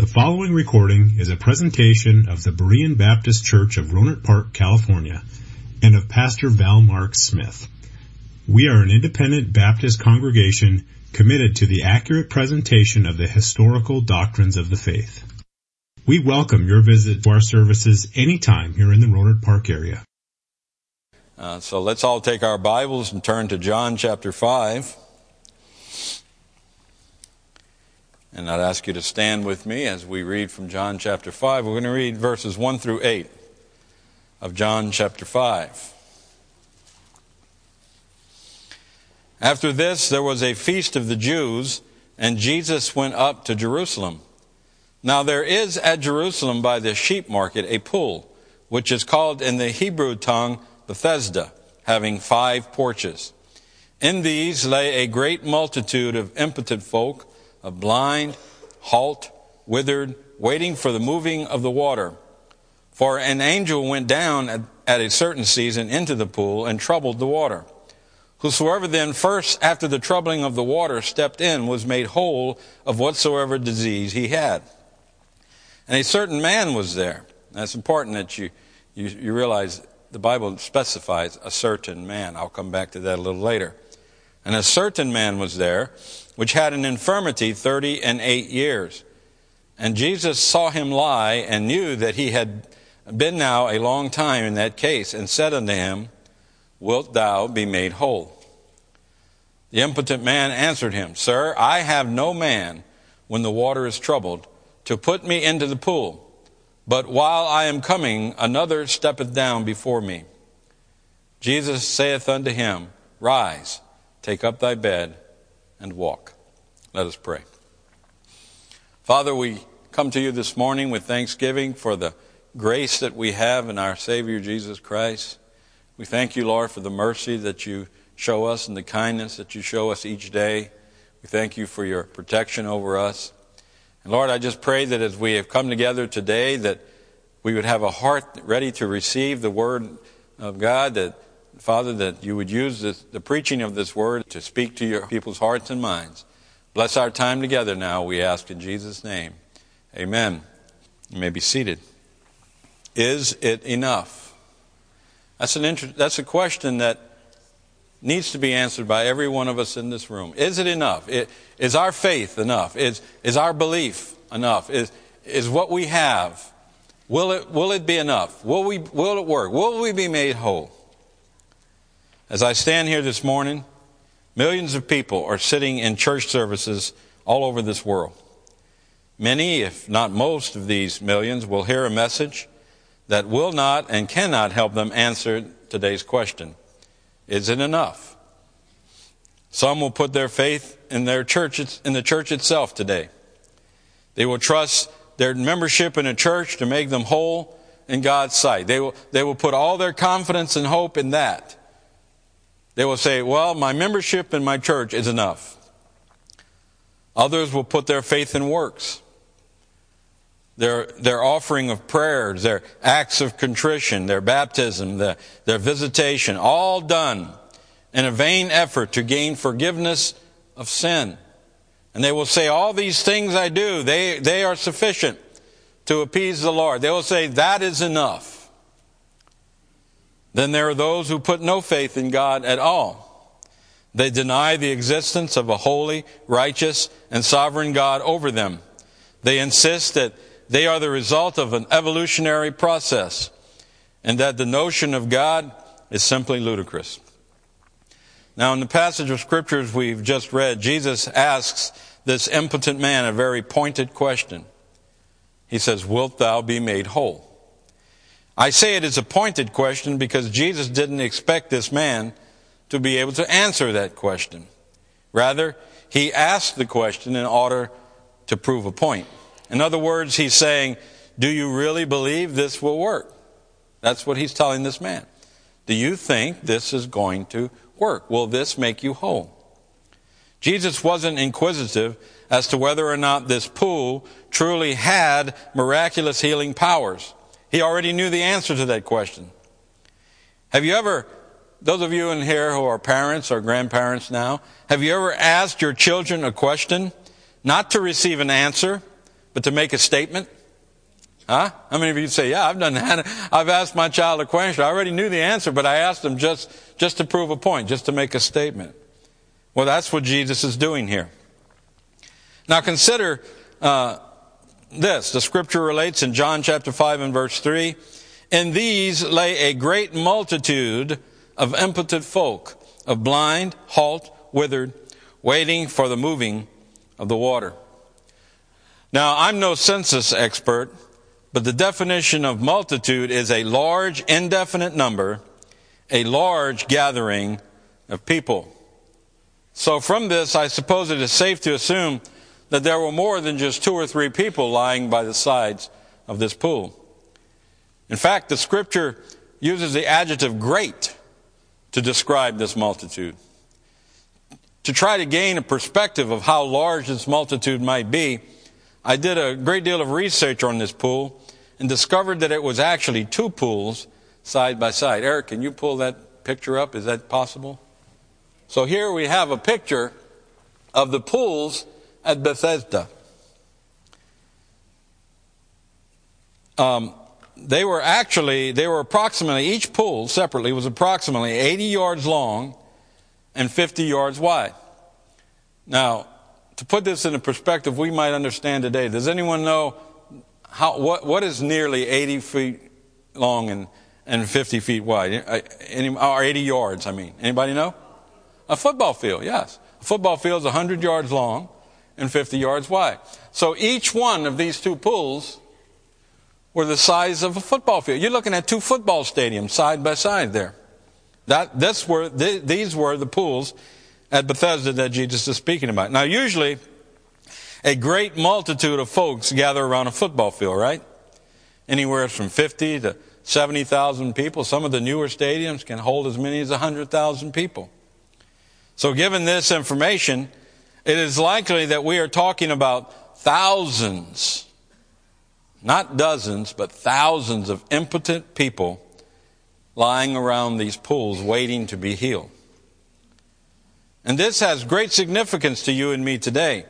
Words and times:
The 0.00 0.06
following 0.06 0.54
recording 0.54 1.16
is 1.18 1.28
a 1.28 1.36
presentation 1.36 2.30
of 2.30 2.42
the 2.42 2.52
Berean 2.52 2.96
Baptist 2.96 3.44
Church 3.44 3.76
of 3.76 3.88
Rohnert 3.88 4.24
Park, 4.24 4.54
California, 4.54 5.22
and 5.82 5.94
of 5.94 6.08
Pastor 6.08 6.48
Val 6.48 6.80
Mark 6.80 7.14
Smith. 7.14 7.68
We 8.48 8.68
are 8.68 8.82
an 8.82 8.90
independent 8.90 9.52
Baptist 9.52 10.00
congregation 10.00 10.86
committed 11.12 11.56
to 11.56 11.66
the 11.66 11.82
accurate 11.82 12.30
presentation 12.30 13.04
of 13.04 13.18
the 13.18 13.26
historical 13.26 14.00
doctrines 14.00 14.56
of 14.56 14.70
the 14.70 14.76
faith. 14.76 15.22
We 16.06 16.18
welcome 16.18 16.66
your 16.66 16.80
visit 16.80 17.22
to 17.24 17.30
our 17.32 17.42
services 17.42 18.08
anytime 18.14 18.72
here 18.72 18.94
in 18.94 19.00
the 19.00 19.06
Rohnert 19.06 19.42
Park 19.42 19.68
area. 19.68 20.02
Uh, 21.36 21.60
so 21.60 21.82
let's 21.82 22.04
all 22.04 22.22
take 22.22 22.42
our 22.42 22.56
Bibles 22.56 23.12
and 23.12 23.22
turn 23.22 23.48
to 23.48 23.58
John 23.58 23.98
chapter 23.98 24.32
5. 24.32 24.96
And 28.32 28.48
I'd 28.48 28.60
ask 28.60 28.86
you 28.86 28.92
to 28.92 29.02
stand 29.02 29.44
with 29.44 29.66
me 29.66 29.86
as 29.86 30.06
we 30.06 30.22
read 30.22 30.52
from 30.52 30.68
John 30.68 30.98
chapter 30.98 31.32
5. 31.32 31.66
We're 31.66 31.72
going 31.72 31.84
to 31.84 31.90
read 31.90 32.16
verses 32.16 32.56
1 32.56 32.78
through 32.78 33.00
8 33.02 33.26
of 34.40 34.54
John 34.54 34.92
chapter 34.92 35.24
5. 35.24 35.94
After 39.40 39.72
this, 39.72 40.08
there 40.08 40.22
was 40.22 40.44
a 40.44 40.54
feast 40.54 40.94
of 40.94 41.08
the 41.08 41.16
Jews, 41.16 41.82
and 42.16 42.36
Jesus 42.36 42.94
went 42.94 43.14
up 43.14 43.44
to 43.46 43.56
Jerusalem. 43.56 44.20
Now 45.02 45.24
there 45.24 45.42
is 45.42 45.76
at 45.78 45.98
Jerusalem 45.98 46.62
by 46.62 46.78
the 46.78 46.94
sheep 46.94 47.28
market 47.28 47.64
a 47.68 47.78
pool, 47.78 48.30
which 48.68 48.92
is 48.92 49.02
called 49.02 49.42
in 49.42 49.56
the 49.56 49.70
Hebrew 49.70 50.14
tongue 50.14 50.60
Bethesda, 50.86 51.52
having 51.84 52.20
five 52.20 52.70
porches. 52.70 53.32
In 54.00 54.22
these 54.22 54.66
lay 54.66 55.02
a 55.02 55.08
great 55.08 55.42
multitude 55.42 56.14
of 56.14 56.36
impotent 56.36 56.84
folk 56.84 57.26
of 57.62 57.80
blind, 57.80 58.36
halt, 58.80 59.30
withered, 59.66 60.14
waiting 60.38 60.74
for 60.74 60.92
the 60.92 61.00
moving 61.00 61.46
of 61.46 61.62
the 61.62 61.70
water. 61.70 62.14
For 62.92 63.18
an 63.18 63.40
angel 63.40 63.88
went 63.88 64.06
down 64.06 64.48
at, 64.48 64.60
at, 64.86 65.00
a 65.00 65.10
certain 65.10 65.44
season 65.44 65.88
into 65.88 66.14
the 66.14 66.26
pool 66.26 66.66
and 66.66 66.80
troubled 66.80 67.18
the 67.18 67.26
water. 67.26 67.64
Whosoever 68.38 68.88
then 68.88 69.12
first 69.12 69.62
after 69.62 69.86
the 69.86 69.98
troubling 69.98 70.44
of 70.44 70.54
the 70.54 70.64
water 70.64 71.02
stepped 71.02 71.40
in 71.40 71.66
was 71.66 71.86
made 71.86 72.06
whole 72.06 72.58
of 72.86 72.98
whatsoever 72.98 73.58
disease 73.58 74.12
he 74.12 74.28
had. 74.28 74.62
And 75.86 75.98
a 75.98 76.04
certain 76.04 76.40
man 76.40 76.74
was 76.74 76.94
there. 76.94 77.26
That's 77.52 77.74
important 77.74 78.16
that 78.16 78.38
you, 78.38 78.50
you, 78.94 79.08
you 79.08 79.32
realize 79.32 79.86
the 80.10 80.18
Bible 80.18 80.56
specifies 80.58 81.38
a 81.44 81.50
certain 81.50 82.06
man. 82.06 82.36
I'll 82.36 82.48
come 82.48 82.70
back 82.70 82.92
to 82.92 83.00
that 83.00 83.18
a 83.18 83.22
little 83.22 83.40
later. 83.40 83.74
And 84.44 84.54
a 84.54 84.62
certain 84.62 85.12
man 85.12 85.38
was 85.38 85.56
there 85.56 85.90
which 86.36 86.54
had 86.54 86.72
an 86.72 86.84
infirmity 86.84 87.52
thirty 87.52 88.02
and 88.02 88.20
eight 88.20 88.48
years. 88.48 89.04
And 89.78 89.96
Jesus 89.96 90.38
saw 90.38 90.70
him 90.70 90.90
lie 90.90 91.34
and 91.34 91.66
knew 91.66 91.96
that 91.96 92.14
he 92.14 92.30
had 92.30 92.66
been 93.16 93.36
now 93.36 93.68
a 93.68 93.78
long 93.78 94.10
time 94.10 94.44
in 94.44 94.54
that 94.54 94.76
case, 94.76 95.14
and 95.14 95.28
said 95.28 95.52
unto 95.52 95.72
him, 95.72 96.08
Wilt 96.78 97.12
thou 97.12 97.48
be 97.48 97.66
made 97.66 97.92
whole? 97.92 98.42
The 99.70 99.80
impotent 99.80 100.22
man 100.22 100.50
answered 100.50 100.94
him, 100.94 101.14
Sir, 101.14 101.54
I 101.56 101.80
have 101.80 102.08
no 102.08 102.34
man 102.34 102.84
when 103.28 103.42
the 103.42 103.50
water 103.50 103.86
is 103.86 103.98
troubled 103.98 104.46
to 104.84 104.96
put 104.96 105.24
me 105.24 105.44
into 105.44 105.66
the 105.66 105.76
pool. 105.76 106.26
But 106.86 107.06
while 107.06 107.46
I 107.46 107.64
am 107.64 107.80
coming, 107.80 108.34
another 108.38 108.86
steppeth 108.86 109.32
down 109.32 109.64
before 109.64 110.00
me. 110.00 110.24
Jesus 111.40 111.86
saith 111.86 112.28
unto 112.28 112.50
him, 112.50 112.88
Rise, 113.20 113.80
take 114.22 114.44
up 114.44 114.58
thy 114.60 114.74
bed, 114.74 115.16
and 115.78 115.94
walk. 115.94 116.34
Let 116.92 117.06
us 117.06 117.16
pray. 117.16 117.40
Father, 119.02 119.34
we 119.34 119.58
come 119.92 120.10
to 120.10 120.20
you 120.20 120.30
this 120.30 120.56
morning 120.56 120.90
with 120.90 121.04
thanksgiving 121.04 121.74
for 121.74 121.96
the 121.96 122.14
grace 122.56 123.00
that 123.00 123.16
we 123.16 123.32
have 123.32 123.68
in 123.68 123.78
our 123.78 123.96
Savior 123.96 124.40
Jesus 124.40 124.78
Christ. 124.78 125.38
We 125.96 126.04
thank 126.04 126.36
you, 126.36 126.46
Lord, 126.46 126.70
for 126.70 126.80
the 126.80 126.90
mercy 126.90 127.36
that 127.38 127.66
you 127.66 127.86
show 128.14 128.44
us 128.44 128.68
and 128.68 128.76
the 128.76 128.82
kindness 128.82 129.36
that 129.36 129.54
you 129.54 129.62
show 129.62 129.90
us 129.90 130.04
each 130.04 130.30
day. 130.30 130.70
We 131.22 131.28
thank 131.28 131.56
you 131.56 131.66
for 131.66 131.84
your 131.84 132.04
protection 132.04 132.66
over 132.66 132.98
us. 132.98 133.32
And 134.04 134.12
Lord, 134.12 134.30
I 134.30 134.38
just 134.38 134.60
pray 134.60 134.84
that 134.84 135.00
as 135.00 135.16
we 135.16 135.34
have 135.34 135.48
come 135.48 135.68
together 135.68 136.06
today, 136.06 136.56
that 136.56 136.80
we 137.42 137.54
would 137.54 137.64
have 137.64 137.82
a 137.82 137.90
heart 137.90 138.38
ready 138.44 138.72
to 138.72 138.86
receive 138.86 139.40
the 139.40 139.50
word 139.50 139.98
of 140.38 140.58
God, 140.58 140.94
that 140.94 141.18
Father, 141.60 141.92
that 141.92 142.24
you 142.24 142.36
would 142.36 142.50
use 142.50 142.80
this, 142.80 143.02
the 143.02 143.20
preaching 143.20 143.60
of 143.60 143.74
this 143.74 143.94
word 143.94 144.30
to 144.30 144.40
speak 144.40 144.76
to 144.76 144.86
your 144.86 145.06
people's 145.06 145.38
hearts 145.38 145.68
and 145.68 145.80
minds. 145.80 146.24
Bless 146.72 146.96
our 146.96 147.10
time 147.10 147.42
together 147.42 147.76
now, 147.76 148.02
we 148.02 148.22
ask 148.22 148.50
in 148.50 148.60
Jesus' 148.60 149.04
name. 149.04 149.34
Amen. 149.94 150.40
You 151.10 151.20
may 151.20 151.28
be 151.28 151.40
seated. 151.40 151.78
Is 152.96 153.36
it 153.42 153.62
enough? 153.64 154.34
That's, 155.36 155.54
an 155.54 155.66
inter- 155.66 155.92
that's 155.94 156.18
a 156.18 156.22
question 156.22 156.78
that 156.78 156.98
needs 158.00 158.32
to 158.32 158.38
be 158.38 158.54
answered 158.54 158.88
by 158.88 159.04
every 159.04 159.28
one 159.28 159.46
of 159.46 159.58
us 159.58 159.76
in 159.76 159.90
this 159.90 160.08
room. 160.08 160.32
Is 160.36 160.58
it 160.58 160.66
enough? 160.66 161.10
It, 161.10 161.28
is 161.58 161.74
our 161.74 161.92
faith 161.92 162.38
enough? 162.38 162.74
Is, 162.74 163.02
is 163.22 163.36
our 163.36 163.52
belief 163.52 164.14
enough? 164.32 164.70
Is, 164.70 164.90
is 165.26 165.46
what 165.46 165.70
we 165.70 165.86
have, 165.86 166.42
will 167.06 167.32
it, 167.32 167.50
will 167.50 167.72
it 167.72 167.84
be 167.84 167.98
enough? 167.98 168.42
Will, 168.46 168.64
we, 168.64 168.78
will 168.78 169.18
it 169.18 169.26
work? 169.26 169.52
Will 169.52 169.82
we 169.82 169.92
be 169.92 170.08
made 170.08 170.36
whole? 170.36 170.72
As 172.30 172.44
I 172.44 172.52
stand 172.52 172.86
here 172.86 173.02
this 173.02 173.24
morning, 173.24 173.64
millions 174.36 174.76
of 174.76 174.86
people 174.86 175.24
are 175.24 175.36
sitting 175.36 175.78
in 175.78 175.96
church 175.96 176.28
services 176.28 176.92
all 177.24 177.44
over 177.44 177.60
this 177.60 177.84
world. 177.84 178.12
Many, 179.18 179.62
if 179.62 179.88
not 179.88 180.12
most 180.12 180.54
of 180.54 180.68
these 180.68 181.02
millions, 181.02 181.44
will 181.44 181.64
hear 181.64 181.84
a 181.84 181.90
message 181.90 182.48
that 183.08 183.26
will 183.26 183.50
not 183.50 183.86
and 183.90 184.08
cannot 184.08 184.52
help 184.52 184.74
them 184.74 184.92
answer 184.94 185.44
today's 185.70 186.04
question 186.04 186.54
Is 187.26 187.48
it 187.48 187.58
enough? 187.58 188.16
Some 189.50 189.80
will 189.80 189.90
put 189.90 190.12
their 190.12 190.28
faith 190.28 190.78
in 190.88 191.06
their 191.06 191.24
church, 191.24 191.58
in 191.84 191.94
the 191.94 192.02
church 192.02 192.30
itself 192.30 192.76
today. 192.76 193.08
They 194.14 194.24
will 194.24 194.38
trust 194.38 194.88
their 195.16 195.34
membership 195.34 195.98
in 195.98 196.06
a 196.06 196.14
church 196.14 196.58
to 196.58 196.66
make 196.66 196.90
them 196.90 197.02
whole 197.02 197.58
in 197.88 198.02
God's 198.02 198.36
sight. 198.36 198.68
They 198.68 198.78
will, 198.78 198.94
they 199.10 199.24
will 199.24 199.34
put 199.34 199.52
all 199.52 199.78
their 199.78 199.92
confidence 199.92 200.54
and 200.54 200.64
hope 200.64 200.96
in 200.96 201.10
that. 201.10 201.56
They 202.80 202.86
will 202.86 202.96
say, 202.96 203.20
well, 203.20 203.54
my 203.54 203.74
membership 203.74 204.32
in 204.32 204.42
my 204.42 204.56
church 204.56 204.94
is 204.94 205.06
enough. 205.06 205.58
Others 207.14 207.52
will 207.52 207.62
put 207.62 207.86
their 207.86 208.00
faith 208.00 208.34
in 208.34 208.48
works. 208.48 209.02
Their, 210.56 210.86
their 210.86 211.22
offering 211.22 211.68
of 211.68 211.86
prayers, 211.86 212.42
their 212.42 212.62
acts 212.82 213.20
of 213.20 213.36
contrition, 213.36 214.06
their 214.06 214.22
baptism, 214.22 214.96
their, 214.96 215.18
their 215.44 215.58
visitation, 215.58 216.38
all 216.38 216.80
done 216.80 217.28
in 217.92 218.06
a 218.06 218.10
vain 218.10 218.50
effort 218.50 218.92
to 218.92 219.02
gain 219.02 219.34
forgiveness 219.34 220.14
of 220.56 220.66
sin. 220.70 221.18
And 221.92 222.02
they 222.02 222.12
will 222.12 222.24
say, 222.24 222.48
all 222.48 222.72
these 222.72 223.02
things 223.02 223.34
I 223.34 223.50
do, 223.50 223.82
they, 223.82 224.20
they 224.20 224.42
are 224.42 224.56
sufficient 224.56 225.18
to 225.84 226.00
appease 226.00 226.40
the 226.40 226.50
Lord. 226.50 226.80
They 226.80 226.88
will 226.88 227.02
say, 227.02 227.26
that 227.26 227.60
is 227.60 227.82
enough. 227.82 228.39
Then 230.32 230.52
there 230.52 230.68
are 230.68 230.74
those 230.74 231.08
who 231.08 231.18
put 231.18 231.40
no 231.40 231.60
faith 231.60 231.96
in 231.96 232.10
God 232.10 232.44
at 232.44 232.58
all. 232.58 233.40
They 233.94 234.10
deny 234.10 234.56
the 234.56 234.70
existence 234.70 235.36
of 235.36 235.48
a 235.48 235.56
holy, 235.56 236.04
righteous, 236.28 236.88
and 237.10 237.24
sovereign 237.24 237.72
God 237.72 238.00
over 238.02 238.30
them. 238.30 238.60
They 239.22 239.40
insist 239.40 239.94
that 239.94 240.14
they 240.48 240.66
are 240.66 240.78
the 240.78 240.90
result 240.90 241.38
of 241.38 241.52
an 241.52 241.66
evolutionary 241.70 242.52
process 242.52 243.30
and 244.04 244.18
that 244.18 244.36
the 244.36 244.46
notion 244.46 244.94
of 244.94 245.08
God 245.08 245.50
is 245.90 246.02
simply 246.02 246.40
ludicrous. 246.40 247.00
Now, 248.36 248.52
in 248.52 248.60
the 248.60 248.66
passage 248.66 249.10
of 249.10 249.20
scriptures 249.20 249.74
we've 249.74 250.02
just 250.02 250.32
read, 250.32 250.60
Jesus 250.60 251.08
asks 251.08 251.72
this 252.04 252.28
impotent 252.28 252.80
man 252.80 253.04
a 253.04 253.12
very 253.12 253.42
pointed 253.42 253.92
question. 253.92 254.44
He 255.48 255.58
says, 255.58 255.84
Wilt 255.84 256.18
thou 256.18 256.40
be 256.40 256.60
made 256.60 256.86
whole? 256.88 257.29
I 258.36 258.50
say 258.50 258.76
it 258.76 258.84
is 258.84 258.98
a 258.98 259.02
pointed 259.02 259.52
question 259.52 259.98
because 259.98 260.30
Jesus 260.30 260.68
didn't 260.68 261.00
expect 261.00 261.50
this 261.50 261.70
man 261.70 262.12
to 262.70 262.80
be 262.80 262.96
able 262.98 263.12
to 263.12 263.30
answer 263.30 263.72
that 263.72 263.94
question. 263.94 264.46
Rather, 265.12 265.56
he 265.88 266.12
asked 266.12 266.56
the 266.56 266.64
question 266.64 267.16
in 267.16 267.26
order 267.26 267.70
to 268.28 268.36
prove 268.36 268.64
a 268.64 268.72
point. 268.72 269.06
In 269.50 269.60
other 269.60 269.78
words, 269.78 270.16
he's 270.16 270.34
saying, 270.34 270.76
Do 271.18 271.28
you 271.28 271.52
really 271.52 271.84
believe 271.84 272.34
this 272.34 272.62
will 272.62 272.78
work? 272.78 273.12
That's 273.80 274.06
what 274.06 274.16
he's 274.16 274.32
telling 274.32 274.62
this 274.62 274.80
man. 274.80 275.04
Do 275.66 275.74
you 275.74 275.96
think 275.96 276.42
this 276.42 276.72
is 276.72 276.86
going 276.86 277.26
to 277.26 277.50
work? 277.76 278.08
Will 278.08 278.26
this 278.26 278.56
make 278.56 278.82
you 278.82 278.94
whole? 278.94 279.36
Jesus 280.40 280.82
wasn't 280.82 281.18
inquisitive 281.18 281.96
as 282.30 282.46
to 282.48 282.56
whether 282.56 282.86
or 282.86 282.96
not 282.96 283.28
this 283.28 283.46
pool 283.46 284.06
truly 284.30 284.74
had 284.74 285.34
miraculous 285.54 286.20
healing 286.20 286.54
powers. 286.54 287.14
He 287.50 287.62
already 287.62 287.92
knew 287.92 288.10
the 288.10 288.22
answer 288.22 288.54
to 288.54 288.64
that 288.66 288.84
question. 288.84 289.30
Have 290.50 290.64
you 290.64 290.74
ever, 290.74 291.06
those 291.60 291.80
of 291.80 291.92
you 291.92 292.10
in 292.10 292.22
here 292.22 292.52
who 292.52 292.64
are 292.64 292.78
parents 292.78 293.30
or 293.30 293.40
grandparents 293.40 294.10
now, 294.10 294.40
have 294.68 294.82
you 294.82 294.94
ever 294.94 295.12
asked 295.12 295.60
your 295.60 295.72
children 295.72 296.24
a 296.24 296.32
question, 296.32 296.92
not 297.42 297.70
to 297.72 297.80
receive 297.80 298.20
an 298.20 298.30
answer, 298.30 298.82
but 299.34 299.44
to 299.44 299.50
make 299.50 299.72
a 299.72 299.78
statement? 299.78 300.28
Huh? 301.28 301.50
How 301.70 301.78
many 301.78 301.90
of 301.90 301.98
you 301.98 302.08
say, 302.08 302.30
yeah, 302.30 302.46
I've 302.46 302.58
done 302.58 302.74
that. 302.74 303.06
I've 303.32 303.48
asked 303.48 303.76
my 303.76 303.88
child 303.88 304.20
a 304.20 304.26
question. 304.26 304.64
I 304.64 304.68
already 304.68 304.90
knew 304.90 305.08
the 305.08 305.20
answer, 305.20 305.52
but 305.52 305.66
I 305.66 305.76
asked 305.76 306.02
them 306.02 306.18
just, 306.18 306.50
just 306.76 306.96
to 306.98 307.04
prove 307.04 307.30
a 307.30 307.36
point, 307.36 307.68
just 307.68 307.86
to 307.86 307.92
make 307.92 308.14
a 308.16 308.20
statement. 308.20 308.74
Well, 309.54 309.66
that's 309.66 309.92
what 309.92 310.02
Jesus 310.02 310.44
is 310.44 310.56
doing 310.56 310.88
here. 310.88 311.10
Now 312.48 312.60
consider 312.60 313.22
uh, 313.62 313.98
this. 314.70 315.12
The 315.12 315.20
scripture 315.20 315.62
relates 315.62 316.02
in 316.02 316.14
John 316.14 316.42
chapter 316.42 316.72
5 316.72 317.00
and 317.00 317.12
verse 317.12 317.40
3. 317.40 317.74
In 318.30 318.52
these 318.52 319.02
lay 319.02 319.50
a 319.50 319.54
great 319.54 319.94
multitude 319.94 320.98
of 321.36 321.54
impotent 321.54 322.04
folk, 322.04 322.62
of 322.86 323.02
blind, 323.02 323.56
halt, 323.68 324.14
withered, 324.32 324.72
waiting 325.22 325.66
for 325.66 325.88
the 325.88 325.96
moving 325.96 326.46
of 326.98 327.08
the 327.08 327.16
water. 327.16 327.52
Now, 328.92 329.16
I'm 329.18 329.40
no 329.40 329.54
census 329.54 330.12
expert, 330.12 330.74
but 331.32 331.44
the 331.44 331.52
definition 331.52 332.24
of 332.24 332.40
multitude 332.40 333.10
is 333.10 333.30
a 333.30 333.44
large, 333.44 334.00
indefinite 334.02 334.74
number, 334.74 335.20
a 335.90 336.04
large 336.04 336.66
gathering 336.68 337.40
of 337.88 338.04
people. 338.04 338.54
So 339.52 339.80
from 339.80 340.08
this, 340.08 340.34
I 340.34 340.48
suppose 340.48 340.90
it 340.90 341.00
is 341.00 341.12
safe 341.12 341.40
to 341.42 341.54
assume 341.54 342.00
that 342.50 342.62
there 342.62 342.78
were 342.78 342.92
more 342.92 343.20
than 343.20 343.38
just 343.38 343.64
two 343.64 343.72
or 343.72 343.86
three 343.86 344.08
people 344.08 344.50
lying 344.50 344.90
by 344.90 345.04
the 345.04 345.14
sides 345.14 345.70
of 346.06 346.18
this 346.18 346.34
pool. 346.34 346.76
In 347.88 347.96
fact, 347.96 348.28
the 348.28 348.36
scripture 348.36 348.98
uses 349.40 349.72
the 349.72 349.86
adjective 349.86 350.38
great 350.38 350.94
to 351.72 351.80
describe 351.80 352.38
this 352.38 352.56
multitude. 352.56 353.16
To 354.64 354.72
try 354.72 354.98
to 354.98 355.06
gain 355.06 355.38
a 355.38 355.42
perspective 355.42 356.10
of 356.10 356.22
how 356.22 356.42
large 356.42 356.88
this 356.88 357.06
multitude 357.06 357.62
might 357.62 357.90
be, 357.90 358.20
I 358.84 358.96
did 358.96 359.16
a 359.16 359.34
great 359.34 359.64
deal 359.64 359.80
of 359.80 359.90
research 359.90 360.44
on 360.44 360.58
this 360.58 360.72
pool 360.72 361.20
and 361.58 361.68
discovered 361.68 362.20
that 362.20 362.32
it 362.32 362.42
was 362.42 362.58
actually 362.58 363.04
two 363.04 363.30
pools 363.30 363.86
side 364.22 364.58
by 364.60 364.70
side. 364.70 365.02
Eric, 365.02 365.28
can 365.28 365.42
you 365.42 365.50
pull 365.50 365.78
that 365.78 366.24
picture 366.24 366.58
up? 366.58 366.74
Is 366.74 366.84
that 366.84 367.08
possible? 367.08 367.60
So 368.48 368.64
here 368.64 368.92
we 368.92 369.06
have 369.06 369.30
a 369.30 369.36
picture 369.36 369.92
of 370.74 370.90
the 370.90 371.00
pools 371.00 371.66
at 372.04 372.22
Bethesda. 372.22 372.88
Um, 376.58 376.94
they 377.36 377.64
were 377.64 377.80
actually, 377.80 378.52
they 378.52 378.68
were 378.68 378.80
approximately, 378.80 379.46
each 379.46 379.72
pool 379.72 380.08
separately 380.08 380.52
was 380.52 380.66
approximately 380.66 381.32
80 381.32 381.64
yards 381.64 382.06
long 382.06 382.54
and 383.34 383.50
50 383.50 383.84
yards 383.84 384.20
wide. 384.20 384.54
Now, 385.66 386.06
to 386.56 386.66
put 386.66 386.84
this 386.84 387.06
into 387.06 387.18
perspective, 387.18 387.78
we 387.78 387.90
might 387.90 388.12
understand 388.12 388.62
today. 388.62 388.88
Does 388.88 389.08
anyone 389.08 389.44
know 389.44 389.76
how, 390.48 390.78
what, 390.78 391.06
what 391.06 391.22
is 391.22 391.40
nearly 391.40 391.86
80 391.86 392.20
feet 392.20 392.60
long 393.14 393.48
and, 393.48 393.66
and 394.04 394.28
50 394.28 394.60
feet 394.60 394.80
wide? 394.80 395.12
Any, 395.68 395.88
or 395.96 396.22
80 396.22 396.40
yards, 396.40 396.86
I 396.86 396.92
mean. 396.92 397.14
Anybody 397.20 397.54
know? 397.54 397.74
A 398.48 398.56
football 398.56 398.92
field, 398.92 399.24
yes. 399.24 399.58
A 399.80 399.84
football 399.84 400.16
field 400.18 400.42
is 400.42 400.44
100 400.44 400.82
yards 400.82 401.10
long 401.10 401.48
and 402.00 402.10
50 402.10 402.38
yards 402.38 402.68
wide. 402.68 402.98
So 403.30 403.54
each 403.56 403.94
one 403.94 404.26
of 404.26 404.36
these 404.36 404.60
two 404.60 404.74
pools 404.74 405.38
were 406.52 406.64
the 406.64 406.76
size 406.76 407.22
of 407.22 407.36
a 407.36 407.40
football 407.40 407.80
field. 407.80 408.00
You're 408.00 408.10
looking 408.10 408.34
at 408.34 408.48
two 408.48 408.60
football 408.60 409.04
stadiums 409.04 409.50
side 409.50 409.84
by 409.84 409.94
side 409.94 410.32
there. 410.32 410.54
That, 411.26 411.60
this 411.60 411.86
were, 411.86 412.08
these 412.08 412.74
were 412.74 412.96
the 412.96 413.06
pools 413.06 413.54
at 414.10 414.26
Bethesda 414.26 414.72
that 414.72 414.90
Jesus 414.90 415.28
is 415.28 415.36
speaking 415.36 415.68
about. 415.68 415.92
Now, 415.92 416.02
usually, 416.02 416.58
a 417.62 417.76
great 417.76 418.16
multitude 418.16 418.80
of 418.80 418.88
folks 418.88 419.30
gather 419.30 419.64
around 419.64 419.86
a 419.86 419.92
football 419.92 420.32
field, 420.32 420.58
right? 420.58 420.82
Anywhere 421.68 422.08
from 422.08 422.30
50 422.30 422.80
to 422.80 422.96
70,000 423.22 424.14
people. 424.14 424.42
Some 424.42 424.64
of 424.64 424.72
the 424.72 424.80
newer 424.80 425.06
stadiums 425.06 425.64
can 425.64 425.78
hold 425.78 426.08
as 426.08 426.18
many 426.18 426.40
as 426.40 426.50
100,000 426.50 427.32
people. 427.32 427.70
So, 428.74 428.94
given 428.94 429.24
this 429.24 429.52
information, 429.52 430.30
it 430.84 430.96
is 430.96 431.18
likely 431.18 431.66
that 431.66 431.84
we 431.84 431.98
are 431.98 432.08
talking 432.08 432.50
about 432.50 433.18
thousands, 433.18 434.46
not 435.62 435.96
dozens, 435.96 436.52
but 436.52 436.72
thousands 436.72 437.50
of 437.50 437.62
impotent 437.70 438.34
people 438.34 438.84
lying 439.76 440.16
around 440.16 440.56
these 440.56 440.76
pools 440.76 441.22
waiting 441.22 441.66
to 441.66 441.76
be 441.76 441.94
healed. 441.94 442.30
And 444.04 444.18
this 444.18 444.40
has 444.40 444.64
great 444.64 444.92
significance 444.92 445.62
to 445.64 445.72
you 445.72 445.92
and 445.92 446.04
me 446.04 446.18
today. 446.18 446.64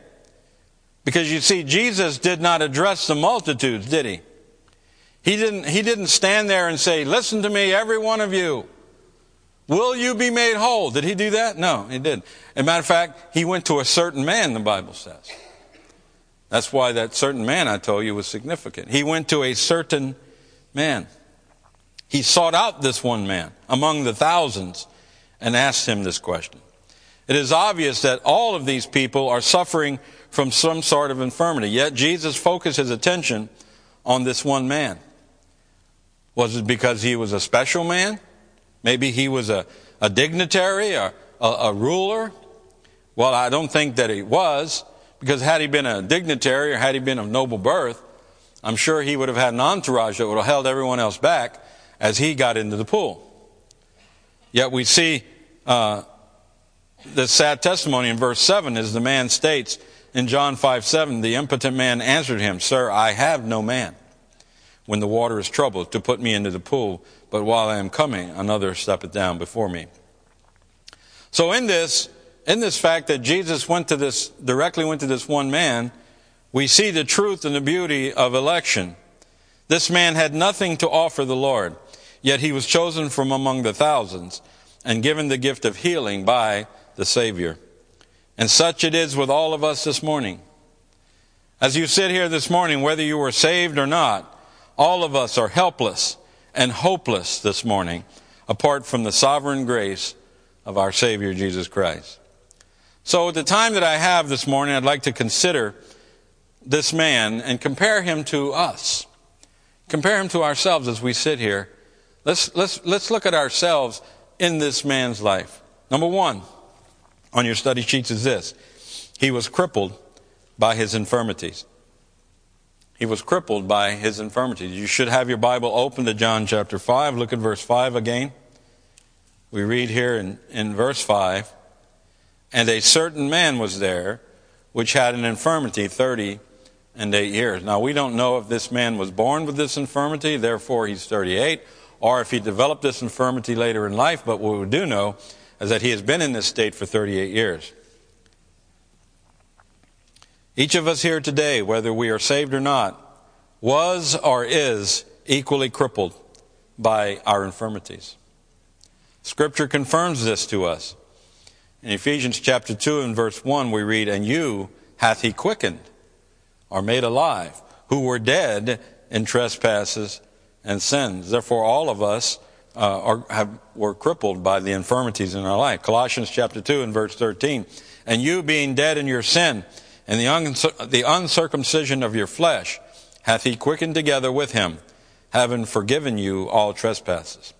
Because 1.05 1.33
you 1.33 1.41
see, 1.41 1.63
Jesus 1.63 2.19
did 2.19 2.41
not 2.41 2.63
address 2.63 3.07
the 3.07 3.15
multitudes, 3.15 3.89
did 3.89 4.05
he? 4.05 4.21
He 5.23 5.37
didn't, 5.37 5.67
he 5.67 5.83
didn't 5.83 6.09
stand 6.09 6.51
there 6.51 6.69
and 6.69 6.79
say, 6.79 7.05
Listen 7.05 7.43
to 7.43 7.51
me, 7.51 7.73
every 7.73 7.99
one 7.99 8.21
of 8.21 8.33
you. 8.33 8.69
Will 9.71 9.95
you 9.95 10.17
be 10.17 10.31
made 10.31 10.57
whole? 10.57 10.91
Did 10.91 11.05
he 11.05 11.15
do 11.15 11.31
that? 11.31 11.57
No, 11.57 11.87
he 11.89 12.01
didn't. 12.01 12.25
As 12.57 12.63
a 12.63 12.67
matter 12.67 12.81
of 12.81 12.87
fact, 12.87 13.33
he 13.33 13.45
went 13.45 13.67
to 13.67 13.79
a 13.79 13.85
certain 13.85 14.25
man, 14.25 14.53
the 14.53 14.59
Bible 14.59 14.95
says. 14.95 15.31
That's 16.49 16.73
why 16.73 16.91
that 16.91 17.15
certain 17.15 17.47
man 17.47 17.69
I 17.69 17.79
told 17.79 18.05
you 18.05 18.17
was 18.17 18.27
significant. 18.27 18.91
He 18.91 19.05
went 19.05 19.29
to 19.29 19.45
a 19.45 19.55
certain 19.55 20.17
man. 20.75 21.07
He 22.09 22.23
sought 22.23 22.53
out 22.53 22.83
this 22.83 23.05
one 23.05 23.29
man 23.29 23.53
among 23.69 24.03
the 24.03 24.13
thousands 24.13 24.89
and 25.41 25.55
asked 25.55 25.87
him 25.87 26.03
this 26.03 26.19
question. 26.19 26.61
It 27.29 27.37
is 27.37 27.53
obvious 27.53 28.03
that 28.03 28.23
all 28.25 28.57
of 28.57 28.67
these 28.67 28.87
people 28.87 29.29
are 29.29 29.41
suffering 29.41 30.01
from 30.31 30.51
some 30.51 30.83
sort 30.83 31.13
of 31.13 31.21
infirmity, 31.21 31.69
yet 31.69 31.95
Jesus 31.95 32.35
focused 32.35 32.79
his 32.79 32.91
attention 32.91 33.49
on 34.05 34.25
this 34.25 34.45
one 34.45 34.67
man. 34.67 34.99
Was 36.35 36.57
it 36.57 36.67
because 36.67 37.03
he 37.03 37.15
was 37.15 37.33
a 37.33 37.39
special 37.39 37.85
man? 37.85 38.19
Maybe 38.83 39.11
he 39.11 39.29
was 39.29 39.51
a, 39.51 39.67
a 40.01 40.09
dignitary 40.09 40.97
or 40.97 41.13
a, 41.41 41.47
a 41.47 41.73
ruler. 41.73 42.33
Well, 43.17 43.35
I 43.35 43.49
don't 43.49 43.71
think 43.71 43.97
that 43.97 44.11
he 44.11 44.23
was, 44.23 44.85
because 45.19 45.41
had 45.43 45.61
he 45.61 45.67
been 45.67 45.87
a 45.87 46.03
dignitary 46.03 46.73
or 46.73 46.77
had 46.79 46.95
he 46.95 47.01
been 47.01 47.19
of 47.19 47.29
noble 47.29 47.59
birth, 47.59 48.03
I'm 48.63 48.77
sure 48.77 49.03
he 49.03 49.17
would 49.17 49.29
have 49.29 49.37
had 49.37 49.55
an 49.55 49.61
entourage 49.61 50.19
that 50.19 50.27
would 50.27 50.37
have 50.37 50.47
held 50.47 50.67
everyone 50.67 51.01
else 51.01 51.19
back 51.19 51.63
as 51.99 52.19
he 52.19 52.35
got 52.35 52.57
into 52.57 52.77
the 52.77 52.85
pool. 52.85 53.27
Yet 54.53 54.73
we 54.73 54.85
see 54.85 55.23
uh, 55.67 56.03
the 57.15 57.27
sad 57.29 57.63
testimony 57.63 58.09
in 58.09 58.17
verse 58.17 58.41
7 58.41 58.77
as 58.77 58.93
the 58.93 59.01
man 59.01 59.29
states 59.29 59.79
in 60.13 60.27
John 60.27 60.57
5 60.57 60.85
7, 60.85 61.21
the 61.21 61.37
impotent 61.37 61.77
man 61.77 62.01
answered 62.01 62.41
him, 62.41 62.61
Sir, 62.61 62.91
I 62.91 63.13
have 63.13 63.45
no 63.45 63.63
man 63.63 63.95
when 64.91 64.99
the 64.99 65.07
water 65.07 65.39
is 65.39 65.49
troubled 65.49 65.93
to 65.93 66.01
put 66.01 66.19
me 66.19 66.35
into 66.35 66.51
the 66.51 66.59
pool 66.59 67.01
but 67.31 67.45
while 67.45 67.69
I 67.69 67.79
am 67.79 67.91
coming, 67.91 68.31
another 68.31 68.75
steppeth 68.75 69.13
down 69.13 69.39
before 69.39 69.69
me. 69.69 69.87
So 71.31 71.53
in 71.53 71.69
this, 71.69 72.09
in 72.45 72.59
this 72.59 72.77
fact 72.77 73.07
that 73.07 73.19
Jesus 73.19 73.69
went 73.69 73.87
to 73.87 73.97
this, 73.97 74.31
directly 74.31 74.85
went 74.85 75.01
to 75.03 75.07
this 75.07 75.29
one 75.29 75.49
man, 75.49 75.93
we 76.51 76.67
see 76.67 76.91
the 76.91 77.05
truth 77.05 77.45
and 77.45 77.55
the 77.55 77.61
beauty 77.61 78.13
of 78.13 78.35
election. 78.35 78.97
This 79.69 79.91
man 79.91 80.17
had 80.17 80.35
nothing 80.35 80.77
to 80.79 80.91
offer 80.91 81.25
the 81.25 81.37
Lord, 81.37 81.77
yet 82.21 82.41
he 82.41 82.51
was 82.51 82.67
chosen 82.67 83.11
from 83.11 83.31
among 83.31 83.63
the 83.63 83.73
thousands 83.73 84.43
and 84.85 85.05
given 85.05 85.29
the 85.29 85.39
gift 85.39 85.65
of 85.65 85.77
healing 85.77 86.25
by 86.25 86.67
the 86.97 87.05
Savior. 87.05 87.59
And 88.37 88.51
such 88.51 88.83
it 88.83 88.97
is 88.97 89.17
with 89.17 89.31
all 89.31 89.55
of 89.55 89.63
us 89.63 89.85
this 89.85 90.03
morning. 90.03 90.41
As 91.61 91.77
you 91.77 91.87
sit 91.87 92.11
here 92.11 92.29
this 92.29 92.51
morning, 92.51 92.83
whether 92.83 93.05
you 93.05 93.19
were 93.19 93.31
saved 93.31 93.79
or 93.79 93.87
not, 93.87 94.39
all 94.77 95.05
of 95.05 95.15
us 95.15 95.39
are 95.39 95.49
helpless 95.49 96.17
and 96.55 96.73
hopeless 96.73 97.41
this 97.41 97.65
morning 97.65 98.05
apart 98.49 98.85
from 98.85 99.05
the 99.05 99.13
sovereign 99.13 99.65
grace 99.65 100.15
of 100.65 100.77
our 100.77 100.93
Savior 100.93 101.33
Jesus 101.35 101.69
Christ. 101.69 102.19
So, 103.05 103.29
at 103.29 103.35
the 103.35 103.43
time 103.43 103.75
that 103.75 103.85
I 103.85 103.97
have 103.97 104.29
this 104.29 104.47
morning, 104.47 104.75
I'd 104.75 104.85
like 104.85 105.03
to 105.03 105.13
consider 105.13 105.75
this 106.65 106.93
man 106.93 107.41
and 107.41 107.61
compare 107.61 108.03
him 108.03 108.25
to 108.25 108.53
us. 108.53 109.07
Compare 109.89 110.21
him 110.21 110.29
to 110.29 110.43
ourselves 110.43 110.87
as 110.87 111.01
we 111.01 111.13
sit 111.13 111.39
here. 111.39 111.69
Let's, 112.25 112.55
let's, 112.55 112.85
let's 112.85 113.11
look 113.11 113.27
at 113.27 113.35
ourselves 113.35 114.03
in 114.39 114.59
this 114.59 114.85
man's 114.85 115.21
life. 115.21 115.63
Number 115.91 116.07
one 116.07 116.43
on 117.33 117.47
your 117.47 117.55
study 117.55 117.83
sheets 117.83 118.11
is 118.11 118.25
this 118.25 118.55
he 119.19 119.31
was 119.31 119.49
crippled 119.49 119.99
by 120.59 120.75
his 120.75 120.95
infirmities. 120.95 121.65
He 123.01 123.07
was 123.07 123.23
crippled 123.23 123.67
by 123.67 123.93
his 123.93 124.21
infirmities. 124.21 124.73
You 124.73 124.87
should 124.87 125.09
have 125.09 125.31
your 125.31 125.39
Bible 125.39 125.73
open 125.75 126.05
to 126.05 126.13
John 126.13 126.45
chapter 126.45 126.79
5. 126.79 127.17
Look 127.17 127.33
at 127.33 127.39
verse 127.39 127.63
5 127.63 127.97
again. 127.97 128.31
We 129.51 129.63
read 129.63 129.89
here 129.89 130.17
in, 130.17 130.39
in 130.51 130.77
verse 130.77 131.03
5 131.03 131.51
And 132.53 132.69
a 132.69 132.81
certain 132.81 133.31
man 133.31 133.59
was 133.59 133.79
there 133.79 134.21
which 134.73 134.93
had 134.93 135.15
an 135.15 135.25
infirmity 135.25 135.89
30 135.89 136.41
and 136.95 137.15
8 137.15 137.33
years. 137.33 137.65
Now, 137.65 137.81
we 137.81 137.95
don't 137.95 138.17
know 138.17 138.37
if 138.37 138.49
this 138.49 138.71
man 138.71 138.99
was 138.99 139.11
born 139.11 139.47
with 139.47 139.57
this 139.57 139.79
infirmity, 139.79 140.37
therefore 140.37 140.87
he's 140.87 141.07
38, 141.07 141.63
or 142.01 142.21
if 142.21 142.31
he 142.31 142.39
developed 142.39 142.83
this 142.83 143.01
infirmity 143.01 143.55
later 143.55 143.87
in 143.87 143.95
life, 143.95 144.25
but 144.27 144.41
what 144.41 144.61
we 144.61 144.67
do 144.67 144.85
know 144.85 145.17
is 145.59 145.71
that 145.71 145.81
he 145.81 145.89
has 145.89 146.03
been 146.03 146.21
in 146.21 146.33
this 146.33 146.47
state 146.47 146.75
for 146.75 146.85
38 146.85 147.31
years. 147.31 147.73
Each 150.61 150.75
of 150.75 150.87
us 150.87 151.01
here 151.01 151.23
today, 151.23 151.63
whether 151.63 151.91
we 151.91 152.11
are 152.11 152.19
saved 152.19 152.53
or 152.53 152.61
not, 152.61 153.19
was 153.63 154.15
or 154.15 154.45
is 154.45 155.07
equally 155.25 155.71
crippled 155.71 156.13
by 156.79 157.23
our 157.25 157.47
infirmities. 157.47 158.17
Scripture 159.23 159.67
confirms 159.67 160.23
this 160.23 160.45
to 160.49 160.67
us. 160.67 160.97
In 161.83 161.93
Ephesians 161.93 162.39
chapter 162.39 162.75
2 162.75 163.01
and 163.01 163.17
verse 163.17 163.43
1, 163.43 163.71
we 163.71 163.83
read, 163.83 164.07
And 164.07 164.27
you 164.27 164.69
hath 164.99 165.23
he 165.23 165.33
quickened, 165.33 165.81
or 166.69 166.83
made 166.83 167.05
alive, 167.05 167.59
who 167.89 168.01
were 168.01 168.19
dead 168.19 168.83
in 169.11 169.25
trespasses 169.25 170.21
and 170.63 170.83
sins. 170.83 171.31
Therefore, 171.31 171.65
all 171.65 171.89
of 171.89 172.03
us 172.03 172.39
uh, 172.77 173.01
are, 173.01 173.25
have, 173.31 173.59
were 173.75 173.95
crippled 173.95 174.43
by 174.43 174.61
the 174.61 174.73
infirmities 174.73 175.35
in 175.35 175.43
our 175.43 175.57
life. 175.57 175.81
Colossians 175.81 176.29
chapter 176.29 176.61
2 176.61 176.83
and 176.83 176.93
verse 176.93 177.15
13. 177.15 177.65
And 178.05 178.21
you 178.21 178.43
being 178.43 178.75
dead 178.75 178.99
in 178.99 179.07
your 179.07 179.23
sin, 179.23 179.65
and 180.11 180.19
the, 180.19 180.87
the 180.87 181.05
uncircumcision 181.07 182.03
of 182.03 182.17
your 182.17 182.27
flesh, 182.27 182.81
hath 183.23 183.45
he 183.45 183.55
quickened 183.55 183.95
together 183.95 184.33
with 184.33 184.51
him, 184.51 184.79
having 185.31 185.65
forgiven 185.65 186.19
you 186.19 186.49
all 186.49 186.75
trespasses. 186.75 187.55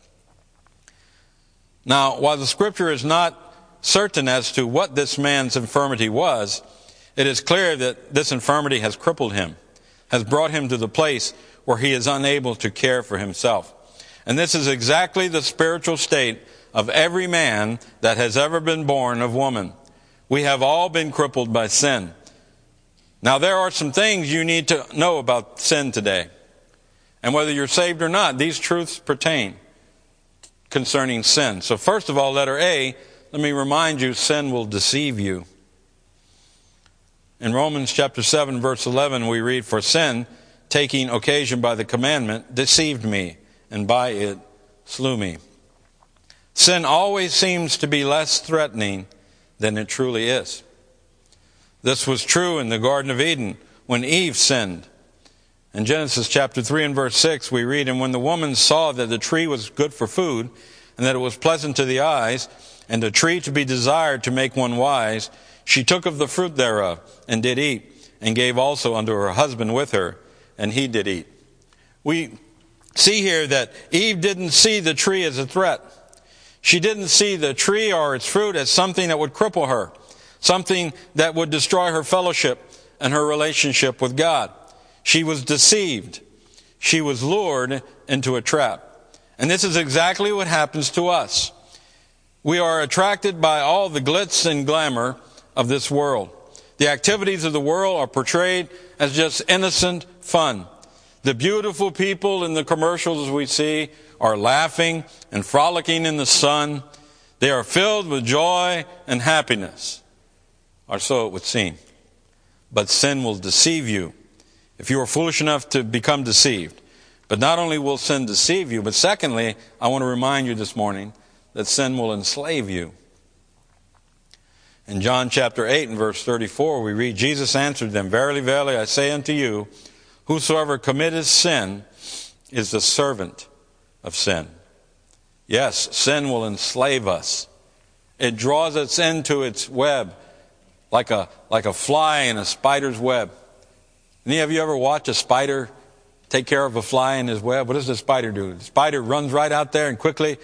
Now, 1.85 2.19
while 2.19 2.37
the 2.37 2.49
scripture 2.49 2.91
is 2.91 3.05
not 3.05 3.55
certain 3.83 4.27
as 4.27 4.51
to 4.53 4.67
what 4.67 4.97
this 4.97 5.17
man's 5.17 5.57
infirmity 5.57 6.09
was, 6.09 6.61
it 7.15 7.29
is 7.29 7.41
clear 7.41 7.77
that 7.77 8.13
this 8.13 8.33
infirmity 8.33 8.81
has 8.81 8.97
crippled 8.97 9.33
him, 9.33 9.55
has 10.09 10.25
brought 10.25 10.51
him 10.51 10.69
to 10.71 10.77
the 10.77 10.89
place 10.89 11.33
where 11.65 11.79
he 11.79 11.93
is 11.93 12.09
unable 12.09 12.57
to 12.57 12.71
care 12.71 13.05
for 13.05 13.17
himself. 13.17 13.73
And 14.27 14.37
this 14.37 14.57
is 14.57 14.67
exactly 14.67 15.29
the 15.29 15.43
spiritual 15.43 15.97
state 15.97 16.41
of 16.75 16.89
every 16.89 17.29
man 17.29 17.79
that 18.01 18.17
has 18.17 18.37
ever 18.37 18.59
been 18.59 18.87
born 18.87 19.23
of 19.23 19.37
woman. 19.37 19.73
We 20.29 20.43
have 20.43 20.63
all 20.63 20.89
been 20.89 21.13
crippled 21.13 21.53
by 21.53 21.69
sin. 21.69 22.13
Now, 23.23 23.39
there 23.39 23.57
are 23.57 23.71
some 23.71 23.93
things 23.93 24.33
you 24.33 24.45
need 24.45 24.69
to 24.69 24.87
know 24.95 25.19
about 25.19 25.61
sin 25.61 25.93
today. 25.93 26.29
And 27.23 27.35
whether 27.35 27.53
you're 27.53 27.67
saved 27.67 28.01
or 28.01 28.09
not, 28.09 28.39
these 28.39 28.59
truths 28.59 28.99
pertain 28.99 29.57
concerning 30.71 31.23
sin. 31.23 31.61
So, 31.61 31.77
first 31.77 32.09
of 32.09 32.17
all, 32.17 32.33
letter 32.33 32.59
A, 32.59 32.97
let 33.33 33.43
me 33.43 33.53
remind 33.53 34.01
you 34.01 34.15
sin 34.15 34.51
will 34.51 34.65
deceive 34.65 35.21
you. 35.21 35.45
In 37.41 37.53
Romans 37.53 37.93
chapter 37.93 38.23
7, 38.23 38.61
verse 38.61 38.87
11, 38.87 39.27
we 39.27 39.41
read, 39.41 39.65
For 39.65 39.81
sin, 39.81 40.27
taking 40.69 41.11
occasion 41.11 41.61
by 41.61 41.75
the 41.75 41.85
commandment, 41.85 42.55
deceived 42.55 43.05
me, 43.05 43.37
and 43.71 43.87
by 43.87 44.11
it 44.11 44.39
slew 44.85 45.17
me. 45.17 45.39
Sin 46.55 46.85
always 46.85 47.35
seems 47.35 47.77
to 47.79 47.87
be 47.87 48.05
less 48.05 48.41
threatening 48.41 49.07
than 49.59 49.79
it 49.79 49.89
truly 49.89 50.29
is. 50.29 50.63
This 51.83 52.07
was 52.07 52.23
true 52.23 52.59
in 52.59 52.69
the 52.69 52.79
Garden 52.79 53.11
of 53.11 53.21
Eden 53.21 53.57
when 53.87 54.05
Eve 54.05 54.37
sinned. 54.37 54.87
In 55.73 55.87
Genesis 55.87 56.29
chapter 56.29 56.61
3 56.61 56.85
and 56.85 56.95
verse 56.95 57.17
6, 57.17 57.51
we 57.51 57.65
read, 57.65 57.89
And 57.89 58.01
when 58.01 58.13
the 58.13 58.21
woman 58.21 58.55
saw 58.55 58.93
that 58.93 59.09
the 59.09 59.19
tree 59.19 59.47
was 59.47 59.71
good 59.71 59.95
for 59.95 60.07
food, 60.07 60.51
and 60.99 61.07
that 61.07 61.17
it 61.17 61.21
was 61.21 61.37
pleasant 61.37 61.77
to 61.77 61.87
the 61.87 62.01
eyes, 62.01 62.49
and 62.89 63.03
a 63.03 63.11
tree 63.11 63.41
to 63.41 63.53
be 63.53 63.65
desired 63.65 64.25
to 64.25 64.31
make 64.31 64.57
one 64.57 64.77
wise, 64.77 65.31
she 65.65 65.83
took 65.83 66.05
of 66.05 66.19
the 66.19 66.29
fruit 66.29 66.57
thereof, 66.57 67.01
and 67.27 67.43
did 67.43 67.59
eat, 67.59 68.11
and 68.21 68.37
gave 68.37 68.59
also 68.59 68.95
unto 68.95 69.13
her 69.13 69.31
husband 69.31 69.73
with 69.73 69.93
her, 69.93 70.19
and 70.59 70.73
he 70.73 70.87
did 70.87 71.09
eat. 71.09 71.29
We 72.05 72.37
see 72.95 73.23
here 73.23 73.47
that 73.47 73.73
Eve 73.91 74.21
didn't 74.21 74.51
see 74.51 74.81
the 74.81 74.93
tree 74.93 75.25
as 75.25 75.39
a 75.39 75.47
threat. 75.47 75.81
She 76.61 76.79
didn't 76.79 77.09
see 77.09 77.37
the 77.37 77.55
tree 77.55 77.91
or 77.91 78.15
its 78.15 78.27
fruit 78.27 78.55
as 78.55 78.69
something 78.71 79.09
that 79.09 79.19
would 79.19 79.33
cripple 79.33 79.69
her 79.69 79.93
something 80.41 80.93
that 81.15 81.35
would 81.35 81.51
destroy 81.51 81.93
her 81.93 82.03
fellowship 82.03 82.59
and 82.99 83.13
her 83.13 83.25
relationship 83.25 84.03
with 84.03 84.17
God. 84.17 84.51
She 85.03 85.25
was 85.25 85.45
deceived. 85.45 86.21
She 86.79 87.01
was 87.01 87.23
lured 87.23 87.83
into 88.09 88.37
a 88.37 88.43
trap. 88.43 88.85
And 89.39 89.51
this 89.51 89.65
is 89.65 89.77
exactly 89.77 90.33
what 90.33 90.47
happens 90.47 90.91
to 90.91 91.09
us. 91.09 91.53
We 92.43 92.59
are 92.59 92.81
attracted 92.81 93.41
by 93.41 93.61
all 93.61 93.89
the 93.89 94.01
glitz 94.01 94.51
and 94.51 94.67
glamour 94.67 95.17
of 95.57 95.69
this 95.69 95.91
world. 95.91 96.31
The 96.79 96.89
activities 96.89 97.45
of 97.45 97.53
the 97.53 97.61
world 97.61 98.01
are 98.01 98.07
portrayed 98.07 98.69
as 98.99 99.15
just 99.15 99.43
innocent 99.49 100.07
fun. 100.23 100.67
The 101.23 101.35
beautiful 101.35 101.91
people 101.91 102.45
in 102.45 102.55
the 102.55 102.65
commercials 102.65 103.31
we 103.31 103.45
see 103.45 103.91
are 104.21 104.39
laughing 104.39 105.05
and 105.31 105.45
frolicking 105.45 106.07
in 106.07 106.17
the 106.17 106.25
sun. 106.25 106.83
They 107.41 107.51
are 107.51 107.65
filled 107.65 108.09
with 108.09 108.25
joy 108.25 108.87
and 109.07 109.21
happiness 109.21 110.03
or 110.91 110.99
so 110.99 111.27
it 111.27 111.33
would 111.33 111.45
seem. 111.45 111.77
But 112.73 112.91
sin 112.91 113.23
will 113.23 113.37
deceive 113.37 113.89
you 113.89 114.13
if 114.77 114.91
you 114.91 115.01
are 115.01 115.07
foolish 115.07 115.41
enough 115.41 115.69
to 115.71 115.85
become 115.85 116.25
deceived. 116.25 116.83
But 117.29 117.39
not 117.39 117.61
only 117.61 117.79
will 117.79 117.97
sin 117.97 118.27
deceive 118.27 118.73
you, 118.73 118.83
but 118.83 118.95
secondly, 118.95 119.55
I 119.81 119.89
want 119.89 120.03
to 120.03 120.07
remind 120.07 120.49
you 120.49 120.57
this 120.57 120.75
morning 120.75 121.13
that 121.53 121.69
sin 121.69 121.97
will 121.97 122.13
enslave 122.13 122.69
you. 122.69 122.93
In 124.89 125.01
John 125.01 125.31
chapter 125.31 125.67
8 125.67 125.91
and 125.91 125.99
verse 125.99 126.25
34, 126.25 126.83
we 126.83 126.93
read, 126.93 127.15
Jesus 127.15 127.55
answered 127.55 127.93
them, 127.93 128.09
Verily, 128.09 128.41
verily, 128.41 128.77
I 128.77 128.85
say 128.85 129.13
unto 129.13 129.33
you, 129.33 129.69
whosoever 130.25 130.77
committeth 130.77 131.27
sin 131.27 131.85
is 132.51 132.73
the 132.73 132.81
servant 132.81 133.47
of 134.03 134.17
sin. 134.17 134.49
Yes, 135.47 135.97
sin 135.97 136.29
will 136.29 136.45
enslave 136.45 137.07
us. 137.07 137.47
It 138.19 138.37
draws 138.37 138.77
us 138.77 138.99
into 138.99 139.45
its 139.45 139.69
web 139.69 140.15
like 140.91 141.11
a, 141.11 141.29
like 141.51 141.67
a 141.67 141.73
fly 141.73 142.23
in 142.23 142.37
a 142.37 142.45
spider's 142.45 142.99
web. 142.99 143.31
Any 144.27 144.41
of 144.41 144.53
you 144.53 144.61
ever 144.63 144.77
watch 144.77 145.09
a 145.09 145.15
spider 145.15 145.71
take 146.29 146.47
care 146.47 146.65
of 146.65 146.77
a 146.77 146.83
fly 146.83 147.17
in 147.17 147.29
his 147.29 147.41
web? 147.41 147.69
What 147.69 147.75
does 147.75 147.87
the 147.87 147.97
spider 147.97 148.33
do? 148.33 148.55
The 148.55 148.65
spider 148.65 149.03
runs 149.03 149.33
right 149.33 149.51
out 149.51 149.73
there 149.73 149.89
and 149.89 149.99
quickly 149.99 150.39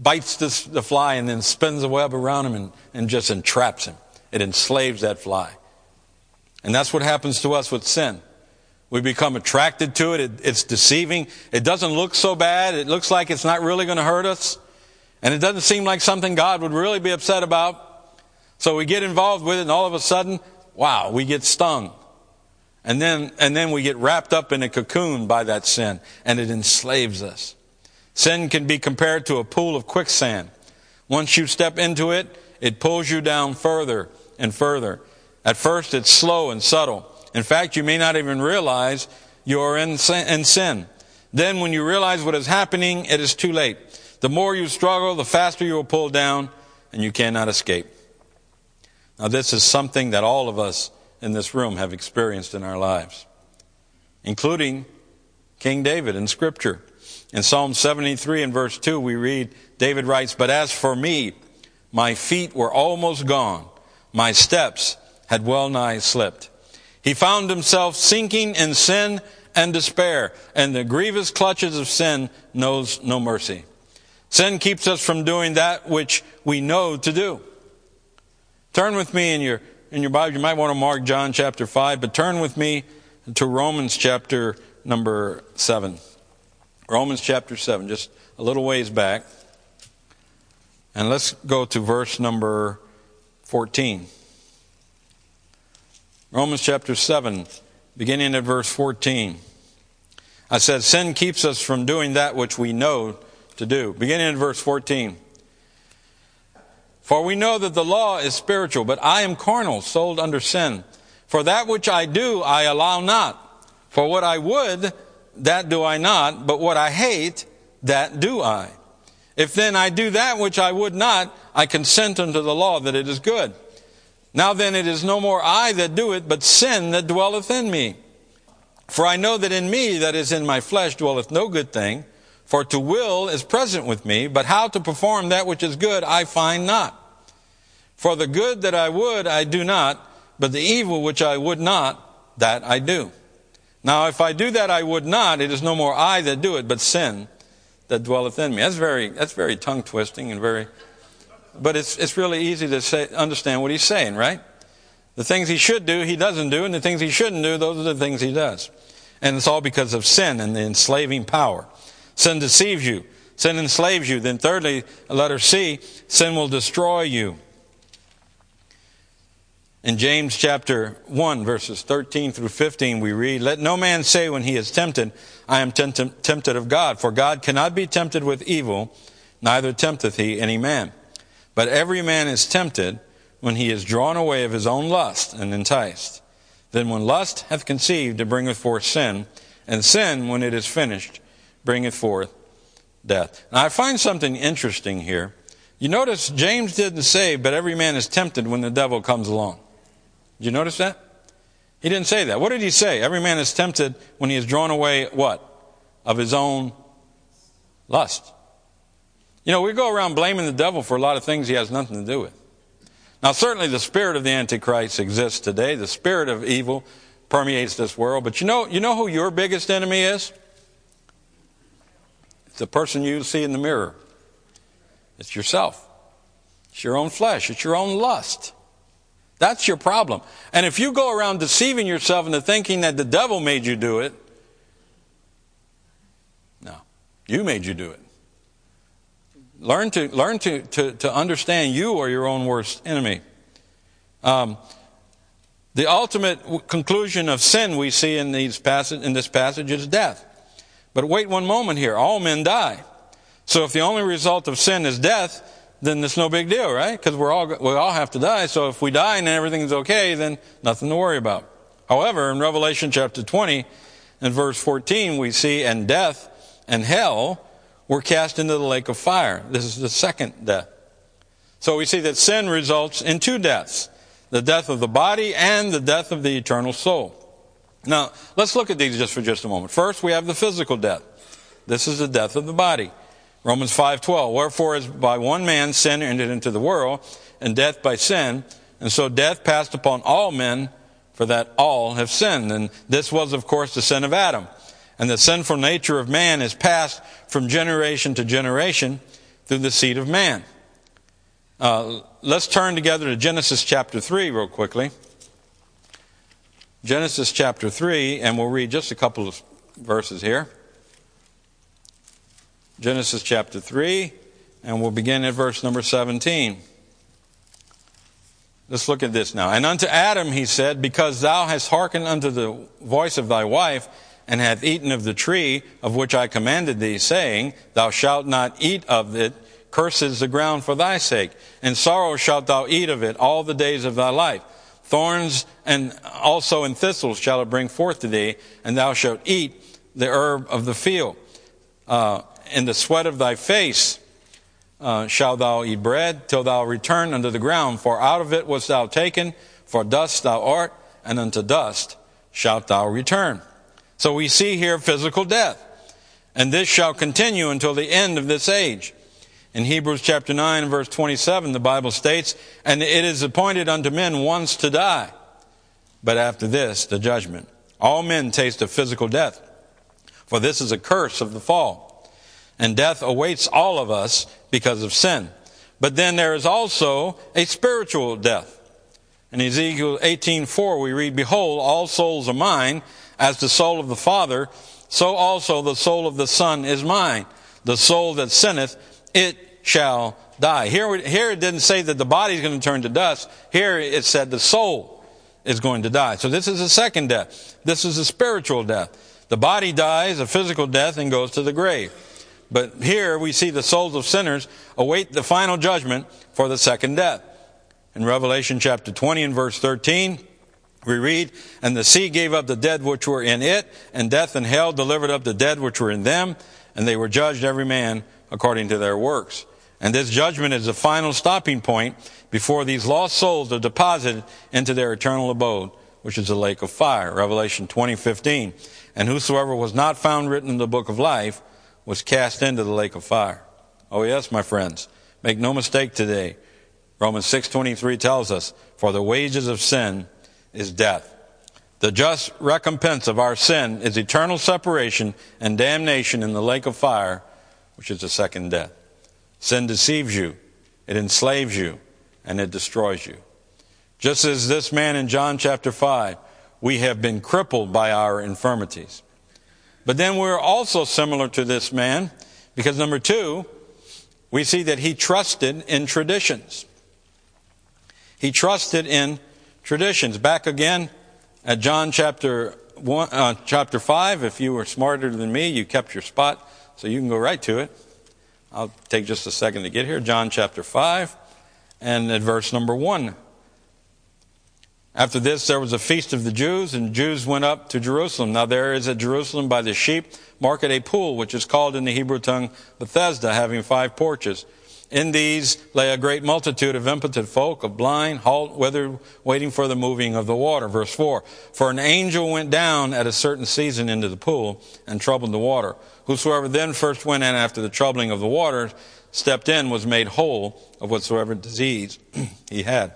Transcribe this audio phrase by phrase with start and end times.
[0.00, 3.86] bites this, the fly and then spins the web around him and, and just entraps
[3.86, 3.96] him.
[4.30, 5.52] It enslaves that fly.
[6.64, 8.20] And that's what happens to us with sin.
[8.90, 10.20] We become attracted to it.
[10.20, 10.30] it.
[10.44, 11.26] It's deceiving.
[11.50, 12.74] It doesn't look so bad.
[12.74, 14.58] It looks like it's not really going to hurt us.
[15.22, 17.91] And it doesn't seem like something God would really be upset about.
[18.62, 20.38] So we get involved with it, and all of a sudden,
[20.76, 21.90] wow, we get stung.
[22.84, 26.38] And then, and then we get wrapped up in a cocoon by that sin, and
[26.38, 27.56] it enslaves us.
[28.14, 30.48] Sin can be compared to a pool of quicksand.
[31.08, 35.00] Once you step into it, it pulls you down further and further.
[35.44, 37.12] At first, it's slow and subtle.
[37.34, 39.08] In fact, you may not even realize
[39.44, 40.86] you're in sin.
[41.32, 43.76] Then, when you realize what is happening, it is too late.
[44.20, 46.48] The more you struggle, the faster you will pull down,
[46.92, 47.91] and you cannot escape.
[49.22, 52.76] Now, this is something that all of us in this room have experienced in our
[52.76, 53.24] lives,
[54.24, 54.84] including
[55.60, 56.82] King David in Scripture.
[57.32, 61.34] In Psalm 73 and verse 2, we read, David writes, But as for me,
[61.92, 63.64] my feet were almost gone,
[64.12, 64.96] my steps
[65.28, 66.50] had well nigh slipped.
[67.00, 69.20] He found himself sinking in sin
[69.54, 73.66] and despair, and the grievous clutches of sin knows no mercy.
[74.30, 77.40] Sin keeps us from doing that which we know to do.
[78.72, 79.60] Turn with me in your,
[79.90, 80.34] in your Bible.
[80.34, 82.84] You might want to mark John chapter 5, but turn with me
[83.34, 85.98] to Romans chapter number 7.
[86.88, 89.26] Romans chapter 7, just a little ways back.
[90.94, 92.80] And let's go to verse number
[93.42, 94.06] 14.
[96.30, 97.44] Romans chapter 7,
[97.94, 99.36] beginning at verse 14.
[100.50, 103.18] I said, Sin keeps us from doing that which we know
[103.56, 103.92] to do.
[103.92, 105.18] Beginning in verse 14.
[107.02, 110.84] For we know that the law is spiritual, but I am carnal, sold under sin.
[111.26, 113.38] For that which I do, I allow not.
[113.90, 114.92] For what I would,
[115.36, 117.44] that do I not, but what I hate,
[117.82, 118.70] that do I.
[119.36, 122.94] If then I do that which I would not, I consent unto the law that
[122.94, 123.54] it is good.
[124.34, 127.70] Now then it is no more I that do it, but sin that dwelleth in
[127.70, 127.96] me.
[128.88, 132.04] For I know that in me, that is in my flesh, dwelleth no good thing.
[132.52, 136.04] For to will is present with me, but how to perform that which is good
[136.04, 136.94] I find not.
[137.96, 140.06] For the good that I would I do not,
[140.38, 143.10] but the evil which I would not, that I do.
[143.82, 146.58] Now if I do that I would not, it is no more I that do
[146.58, 147.26] it, but sin
[147.88, 148.58] that dwelleth in me.
[148.58, 150.66] That's very, that's very tongue twisting and very,
[151.58, 154.42] but it's, it's really easy to say, understand what he's saying, right?
[155.14, 157.78] The things he should do, he doesn't do, and the things he shouldn't do, those
[157.78, 158.70] are the things he does.
[159.22, 161.66] And it's all because of sin and the enslaving power.
[162.22, 163.02] Sin deceives you.
[163.34, 164.20] Sin enslaves you.
[164.20, 167.36] Then thirdly, letter C, sin will destroy you.
[169.82, 174.44] In James chapter 1, verses 13 through 15, we read, Let no man say when
[174.44, 175.10] he is tempted,
[175.48, 178.94] I am tempted of God, for God cannot be tempted with evil,
[179.40, 180.92] neither tempteth he any man.
[181.56, 183.00] But every man is tempted
[183.40, 186.22] when he is drawn away of his own lust and enticed.
[186.70, 189.26] Then when lust hath conceived, it bringeth forth sin,
[189.66, 191.18] and sin, when it is finished,
[191.64, 192.32] bringeth forth
[193.04, 193.44] death.
[193.52, 195.34] Now I find something interesting here.
[195.78, 199.58] You notice James didn't say, but every man is tempted when the devil comes along.
[200.38, 200.98] Did you notice that?
[201.80, 202.40] He didn't say that.
[202.40, 203.02] What did he say?
[203.02, 205.42] Every man is tempted when he is drawn away, what?
[206.04, 206.72] Of his own
[207.88, 208.32] lust.
[209.44, 211.72] You know, we go around blaming the devil for a lot of things he has
[211.72, 212.32] nothing to do with.
[213.22, 215.74] Now, certainly the spirit of the Antichrist exists today.
[215.74, 216.84] The spirit of evil
[217.28, 218.22] permeates this world.
[218.22, 220.32] But you know, you know who your biggest enemy is?
[222.58, 223.94] The person you see in the mirror.
[225.18, 225.88] It's yourself.
[226.70, 227.50] It's your own flesh.
[227.50, 228.52] It's your own lust.
[229.38, 230.20] That's your problem.
[230.52, 234.00] And if you go around deceiving yourself into thinking that the devil made you do
[234.00, 234.14] it,
[236.62, 236.76] no,
[237.26, 238.00] you made you do it.
[239.58, 243.20] Learn to, learn to, to, to understand you are your own worst enemy.
[244.22, 244.56] Um,
[245.74, 250.24] the ultimate conclusion of sin we see in, these passage, in this passage is death.
[250.94, 251.96] But wait one moment here.
[251.96, 252.84] All men die.
[253.46, 255.48] So if the only result of sin is death,
[255.80, 256.98] then it's no big deal, right?
[256.98, 258.46] Because we're all, we all have to die.
[258.46, 261.48] So if we die and everything's okay, then nothing to worry about.
[261.88, 263.64] However, in Revelation chapter 20
[264.20, 267.44] and verse 14, we see, and death and hell
[267.88, 269.44] were cast into the lake of fire.
[269.50, 270.68] This is the second death.
[271.58, 273.88] So we see that sin results in two deaths.
[274.30, 277.21] The death of the body and the death of the eternal soul.
[277.84, 279.72] Now, let's look at these just for just a moment.
[279.72, 281.02] First, we have the physical death.
[281.66, 282.90] This is the death of the body.
[283.44, 287.00] Romans 5:12 Wherefore as by one man sin entered into the world
[287.40, 288.44] and death by sin
[288.80, 290.70] and so death passed upon all men
[291.12, 294.46] for that all have sinned and this was of course the sin of Adam
[294.98, 299.00] and the sinful nature of man is passed from generation to generation
[299.46, 300.44] through the seed of man.
[301.58, 304.90] Uh, let's turn together to Genesis chapter 3 real quickly.
[306.84, 309.42] Genesis chapter 3 and we'll read just a couple of
[309.76, 310.48] verses here.
[312.80, 314.12] Genesis chapter 3,
[314.64, 316.58] and we'll begin at verse number 17.
[318.68, 319.50] Let's look at this now.
[319.50, 323.88] And unto Adam he said, Because thou hast hearkened unto the voice of thy wife,
[324.26, 328.56] and hath eaten of the tree of which I commanded thee, saying, Thou shalt not
[328.58, 329.32] eat of it,
[329.70, 331.30] curses the ground for thy sake.
[331.62, 334.42] And sorrow shalt thou eat of it all the days of thy life.
[334.92, 339.54] Thorns and also and thistles shall it bring forth to thee, and thou shalt eat
[339.96, 341.16] the herb of the field.
[341.88, 342.20] Uh,
[342.52, 343.98] in the sweat of thy face
[344.82, 348.46] uh, shalt thou eat bread till thou return unto the ground, for out of it
[348.46, 349.32] wast thou taken,
[349.64, 350.74] for dust thou art,
[351.06, 351.96] and unto dust
[352.30, 353.40] shalt thou return.
[353.96, 355.56] So we see here physical death.
[356.34, 358.92] And this shall continue until the end of this age.
[359.54, 362.34] In Hebrews chapter 9 verse 27, the Bible states,
[362.64, 365.12] And it is appointed unto men once to die,
[366.02, 367.48] but after this, the judgment.
[367.80, 369.40] All men taste of physical death,
[370.26, 371.92] for this is a curse of the fall
[372.62, 375.28] and death awaits all of us because of sin.
[375.80, 378.60] But then there is also a spiritual death.
[379.32, 382.82] In Ezekiel 18:4 we read, "Behold, all souls are mine,
[383.18, 384.48] as the soul of the Father,
[384.88, 387.26] so also the soul of the Son is mine.
[387.64, 388.76] The soul that sinneth,
[389.14, 392.82] it shall die." Here, here it didn't say that the body is going to turn
[392.82, 393.28] to dust.
[393.52, 395.04] Here it said the soul
[395.44, 396.16] is going to die.
[396.16, 397.56] So this is a second death.
[397.64, 399.26] This is a spiritual death.
[399.28, 401.92] The body dies, a physical death, and goes to the grave.
[402.50, 404.46] But here we see the souls of sinners
[404.76, 407.22] await the final judgment for the second death.
[407.94, 410.18] In Revelation chapter 20 and verse 13,
[410.84, 414.36] We read, And the sea gave up the dead which were in it, and death
[414.36, 416.36] and hell delivered up the dead which were in them,
[416.74, 419.46] and they were judged every man according to their works.
[419.80, 421.96] And this judgment is the final stopping point
[422.30, 425.70] before these lost souls are deposited into their eternal abode,
[426.02, 427.14] which is the lake of fire.
[427.14, 428.54] Revelation 20:15.
[428.96, 431.42] And whosoever was not found written in the book of life
[431.84, 433.42] was cast into the lake of fire.
[433.90, 434.88] Oh yes, my friends.
[435.22, 436.36] Make no mistake today.
[436.98, 440.06] Romans 6:23 tells us, "For the wages of sin
[440.52, 441.12] is death.
[441.80, 446.76] The just recompense of our sin is eternal separation and damnation in the lake of
[446.76, 447.22] fire,
[447.82, 448.70] which is the second death.
[449.40, 450.36] Sin deceives you,
[450.86, 451.80] it enslaves you,
[452.24, 453.16] and it destroys you.
[453.98, 456.16] Just as this man in John chapter 5,
[456.60, 459.02] we have been crippled by our infirmities.
[459.84, 462.12] But then we're also similar to this man
[462.54, 463.46] because number two,
[464.30, 466.66] we see that he trusted in traditions.
[468.16, 469.18] He trusted in
[469.64, 470.18] traditions.
[470.18, 470.88] Back again
[471.44, 474.22] at John chapter one, uh, chapter five.
[474.22, 477.40] If you were smarter than me, you kept your spot, so you can go right
[477.42, 477.70] to it.
[478.52, 480.00] I'll take just a second to get here.
[480.00, 481.16] John chapter five,
[481.80, 483.14] and at verse number one.
[484.94, 488.34] After this, there was a feast of the Jews, and Jews went up to Jerusalem.
[488.34, 490.06] Now there is at Jerusalem by the sheep
[490.38, 494.44] market a pool, which is called in the Hebrew tongue Bethesda, having five porches.
[494.90, 499.66] In these lay a great multitude of impotent folk, of blind, halt, withered, waiting for
[499.66, 500.68] the moving of the water.
[500.68, 501.24] Verse 4.
[501.54, 505.38] For an angel went down at a certain season into the pool and troubled the
[505.38, 505.74] water.
[506.06, 508.70] Whosoever then first went in after the troubling of the water
[509.12, 511.98] stepped in was made whole of whatsoever disease
[512.50, 512.94] he had.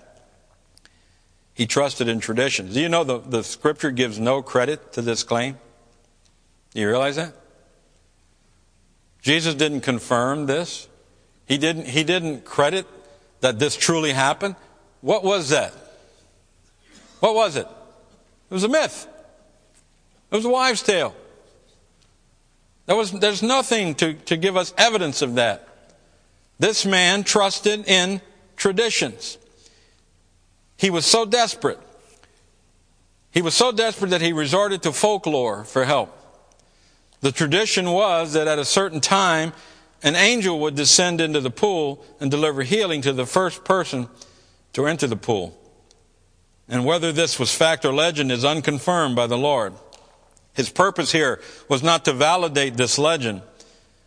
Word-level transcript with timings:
He 1.55 1.67
trusted 1.67 2.09
in 2.09 2.21
traditions. 2.21 2.75
Do 2.75 2.81
you 2.81 2.89
know 2.89 3.05
the, 3.05 3.19
the 3.19 3.45
scripture 3.45 3.91
gives 3.91 4.19
no 4.19 4.43
credit 4.43 4.93
to 4.93 5.03
this 5.03 5.23
claim? 5.23 5.59
Do 6.75 6.81
you 6.81 6.89
realize 6.89 7.17
that? 7.17 7.35
Jesus 9.23 9.55
didn't 9.55 9.81
confirm 9.81 10.47
this. 10.47 10.89
He 11.47 11.59
didn't, 11.59 11.87
he 11.87 12.05
didn't 12.05 12.45
credit 12.45 12.87
that 13.41 13.59
this 13.59 13.77
truly 13.77 14.13
happened. 14.13 14.57
What 15.01 15.25
was 15.25 15.49
that? 15.51 15.73
What 17.21 17.35
was 17.35 17.57
it? 17.57 17.67
It 18.51 18.55
was 18.55 18.65
a 18.65 18.69
myth. 18.69 19.09
It 20.31 20.37
was 20.37 20.45
a 20.45 20.51
wives' 20.51 20.83
tale. 20.83 21.15
There 22.87 22.97
was, 22.97 23.13
there's 23.13 23.43
nothing 23.43 23.95
to, 23.97 24.15
to 24.15 24.37
give 24.37 24.57
us 24.57 24.73
evidence 24.79 25.23
of 25.23 25.35
that. 25.35 25.69
This 26.59 26.87
man 26.87 27.25
trusted 27.25 27.87
in 27.87 28.21
traditions. 28.57 29.39
He 30.77 30.91
was 30.91 31.05
so 31.05 31.25
desperate. 31.25 31.81
He 33.31 33.43
was 33.43 33.55
so 33.55 33.73
desperate 33.73 34.11
that 34.11 34.23
he 34.23 34.33
resorted 34.33 34.83
to 34.85 34.93
folklore 34.93 35.65
for 35.65 35.85
help. 35.85 36.17
The 37.21 37.33
tradition 37.33 37.91
was 37.91 38.33
that 38.35 38.49
at 38.49 38.59
a 38.59 38.65
certain 38.65 39.01
time, 39.01 39.53
an 40.03 40.15
angel 40.15 40.61
would 40.61 40.75
descend 40.75 41.21
into 41.21 41.41
the 41.41 41.51
pool 41.51 42.05
and 42.21 42.31
deliver 42.31 42.63
healing 42.63 43.03
to 43.03 43.13
the 43.13 43.27
first 43.27 43.65
person 43.65 44.09
to 44.75 44.87
enter 44.87 45.07
the 45.07 45.17
pool. 45.17 45.59
And 46.69 46.85
whether 46.85 47.13
this 47.13 47.39
was 47.39 47.55
fact 47.55 47.85
or 47.85 47.93
legend 47.93 48.31
is 48.31 48.45
unconfirmed 48.45 49.17
by 49.17 49.27
the 49.27 49.39
Lord. 49.39 49.75
His 50.57 50.71
purpose 50.71 51.13
here 51.13 51.41
was 51.69 51.83
not 51.83 52.05
to 52.07 52.13
validate 52.13 52.77
this 52.77 52.99
legend. 52.99 53.43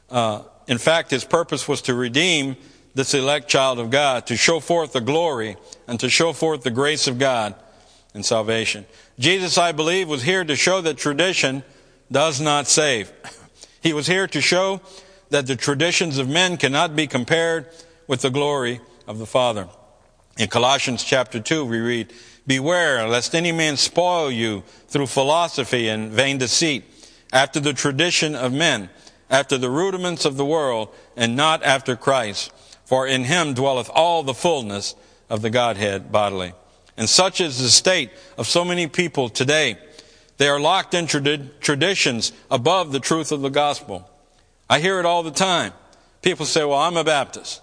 Uh, 0.10 0.42
in 0.68 0.80
fact, 0.80 1.12
his 1.12 1.24
purpose 1.24 1.68
was 1.68 1.84
to 1.84 1.94
redeem 1.94 2.58
this 2.96 3.14
elect 3.14 3.48
child 3.48 3.80
of 3.80 3.92
God, 3.92 4.28
to 4.28 4.36
show 4.36 4.60
forth 4.60 4.94
the 4.94 5.00
glory 5.00 5.58
and 5.88 6.00
to 6.00 6.10
show 6.10 6.34
forth 6.34 6.64
the 6.64 6.72
grace 6.72 7.08
of 7.08 7.20
God 7.20 7.54
and 8.14 8.26
salvation. 8.26 8.86
Jesus, 9.20 9.58
I 9.58 9.72
believe, 9.72 10.10
was 10.10 10.24
here 10.24 10.44
to 10.44 10.56
show 10.56 10.82
that 10.82 10.98
tradition 10.98 11.64
does 12.12 12.42
not 12.42 12.68
save. 12.68 13.12
He 13.82 13.94
was 13.94 14.08
here 14.08 14.28
to 14.28 14.42
show 14.42 14.82
that 15.30 15.48
the 15.48 15.56
traditions 15.56 16.18
of 16.18 16.28
men 16.28 16.58
cannot 16.58 16.98
be 16.98 17.08
compared 17.08 17.66
with 18.08 18.22
the 18.22 18.30
glory 18.30 18.82
of 19.08 19.20
the 19.20 19.26
Father. 19.26 19.70
In 20.38 20.50
Colossians 20.50 21.02
chapter 21.02 21.40
2, 21.40 21.64
we 21.64 21.80
read, 21.80 22.14
Beware 22.50 23.08
lest 23.08 23.36
any 23.36 23.52
man 23.52 23.78
spoil 23.78 24.32
you 24.32 24.64
through 24.88 25.06
philosophy 25.06 25.88
and 25.88 26.12
vain 26.12 26.40
deceit, 26.40 26.84
after 27.32 27.60
the 27.60 27.74
tradition 27.74 28.34
of 28.34 28.52
men, 28.52 28.90
after 29.30 29.56
the 29.56 29.70
rudiments 29.70 30.26
of 30.26 30.36
the 30.36 30.46
world, 30.46 30.90
and 31.16 31.36
not 31.36 31.62
after 31.62 31.96
Christ. 31.96 32.52
For 32.86 33.06
in 33.06 33.26
him 33.26 33.54
dwelleth 33.54 33.92
all 33.94 34.24
the 34.24 34.34
fullness 34.34 34.96
of 35.30 35.44
the 35.44 35.52
Godhead 35.52 36.12
bodily. 36.12 36.54
And 36.98 37.08
such 37.08 37.40
is 37.40 37.60
the 37.60 37.70
state 37.70 38.10
of 38.36 38.48
so 38.48 38.66
many 38.66 38.88
people 38.88 39.30
today. 39.30 39.78
They 40.38 40.48
are 40.48 40.60
locked 40.60 40.96
in 40.96 41.06
trad- 41.06 41.60
traditions 41.60 42.32
above 42.50 42.92
the 42.92 43.00
truth 43.00 43.32
of 43.32 43.42
the 43.42 43.50
gospel. 43.50 44.10
I 44.68 44.80
hear 44.80 45.00
it 45.00 45.06
all 45.06 45.22
the 45.22 45.30
time. 45.30 45.74
People 46.24 46.48
say, 46.48 46.66
well, 46.66 46.80
I'm 46.80 46.98
a 46.98 47.04
Baptist, 47.04 47.62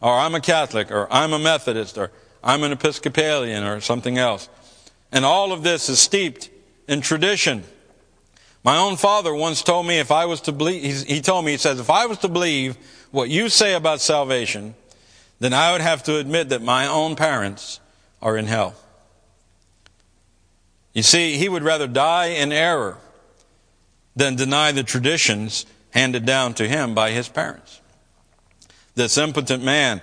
or 0.00 0.14
I'm 0.14 0.34
a 0.34 0.40
Catholic, 0.40 0.90
or 0.90 1.12
I'm 1.12 1.34
a 1.34 1.38
Methodist, 1.38 1.98
or 1.98 2.10
I'm 2.44 2.62
an 2.62 2.72
Episcopalian, 2.72 3.64
or 3.64 3.80
something 3.80 4.18
else. 4.18 4.50
And 5.10 5.24
all 5.24 5.50
of 5.52 5.62
this 5.62 5.88
is 5.88 5.98
steeped 5.98 6.50
in 6.86 7.00
tradition. 7.00 7.64
My 8.62 8.76
own 8.76 8.96
father 8.96 9.34
once 9.34 9.62
told 9.62 9.86
me 9.86 9.98
if 9.98 10.12
I 10.12 10.26
was 10.26 10.42
to 10.42 10.52
believe, 10.52 11.04
he 11.04 11.22
told 11.22 11.46
me, 11.46 11.52
he 11.52 11.58
says, 11.58 11.80
if 11.80 11.88
I 11.88 12.04
was 12.04 12.18
to 12.18 12.28
believe 12.28 12.76
what 13.10 13.30
you 13.30 13.48
say 13.48 13.74
about 13.74 14.00
salvation, 14.00 14.74
then 15.40 15.54
I 15.54 15.72
would 15.72 15.80
have 15.80 16.02
to 16.04 16.18
admit 16.18 16.50
that 16.50 16.62
my 16.62 16.86
own 16.86 17.16
parents 17.16 17.80
are 18.20 18.36
in 18.36 18.46
hell. 18.46 18.74
You 20.92 21.02
see, 21.02 21.36
he 21.36 21.48
would 21.48 21.62
rather 21.62 21.86
die 21.86 22.26
in 22.26 22.52
error 22.52 22.98
than 24.14 24.36
deny 24.36 24.70
the 24.70 24.82
traditions 24.82 25.64
handed 25.90 26.26
down 26.26 26.54
to 26.54 26.68
him 26.68 26.94
by 26.94 27.10
his 27.10 27.28
parents. 27.28 27.80
This 28.94 29.18
impotent 29.18 29.64
man 29.64 30.02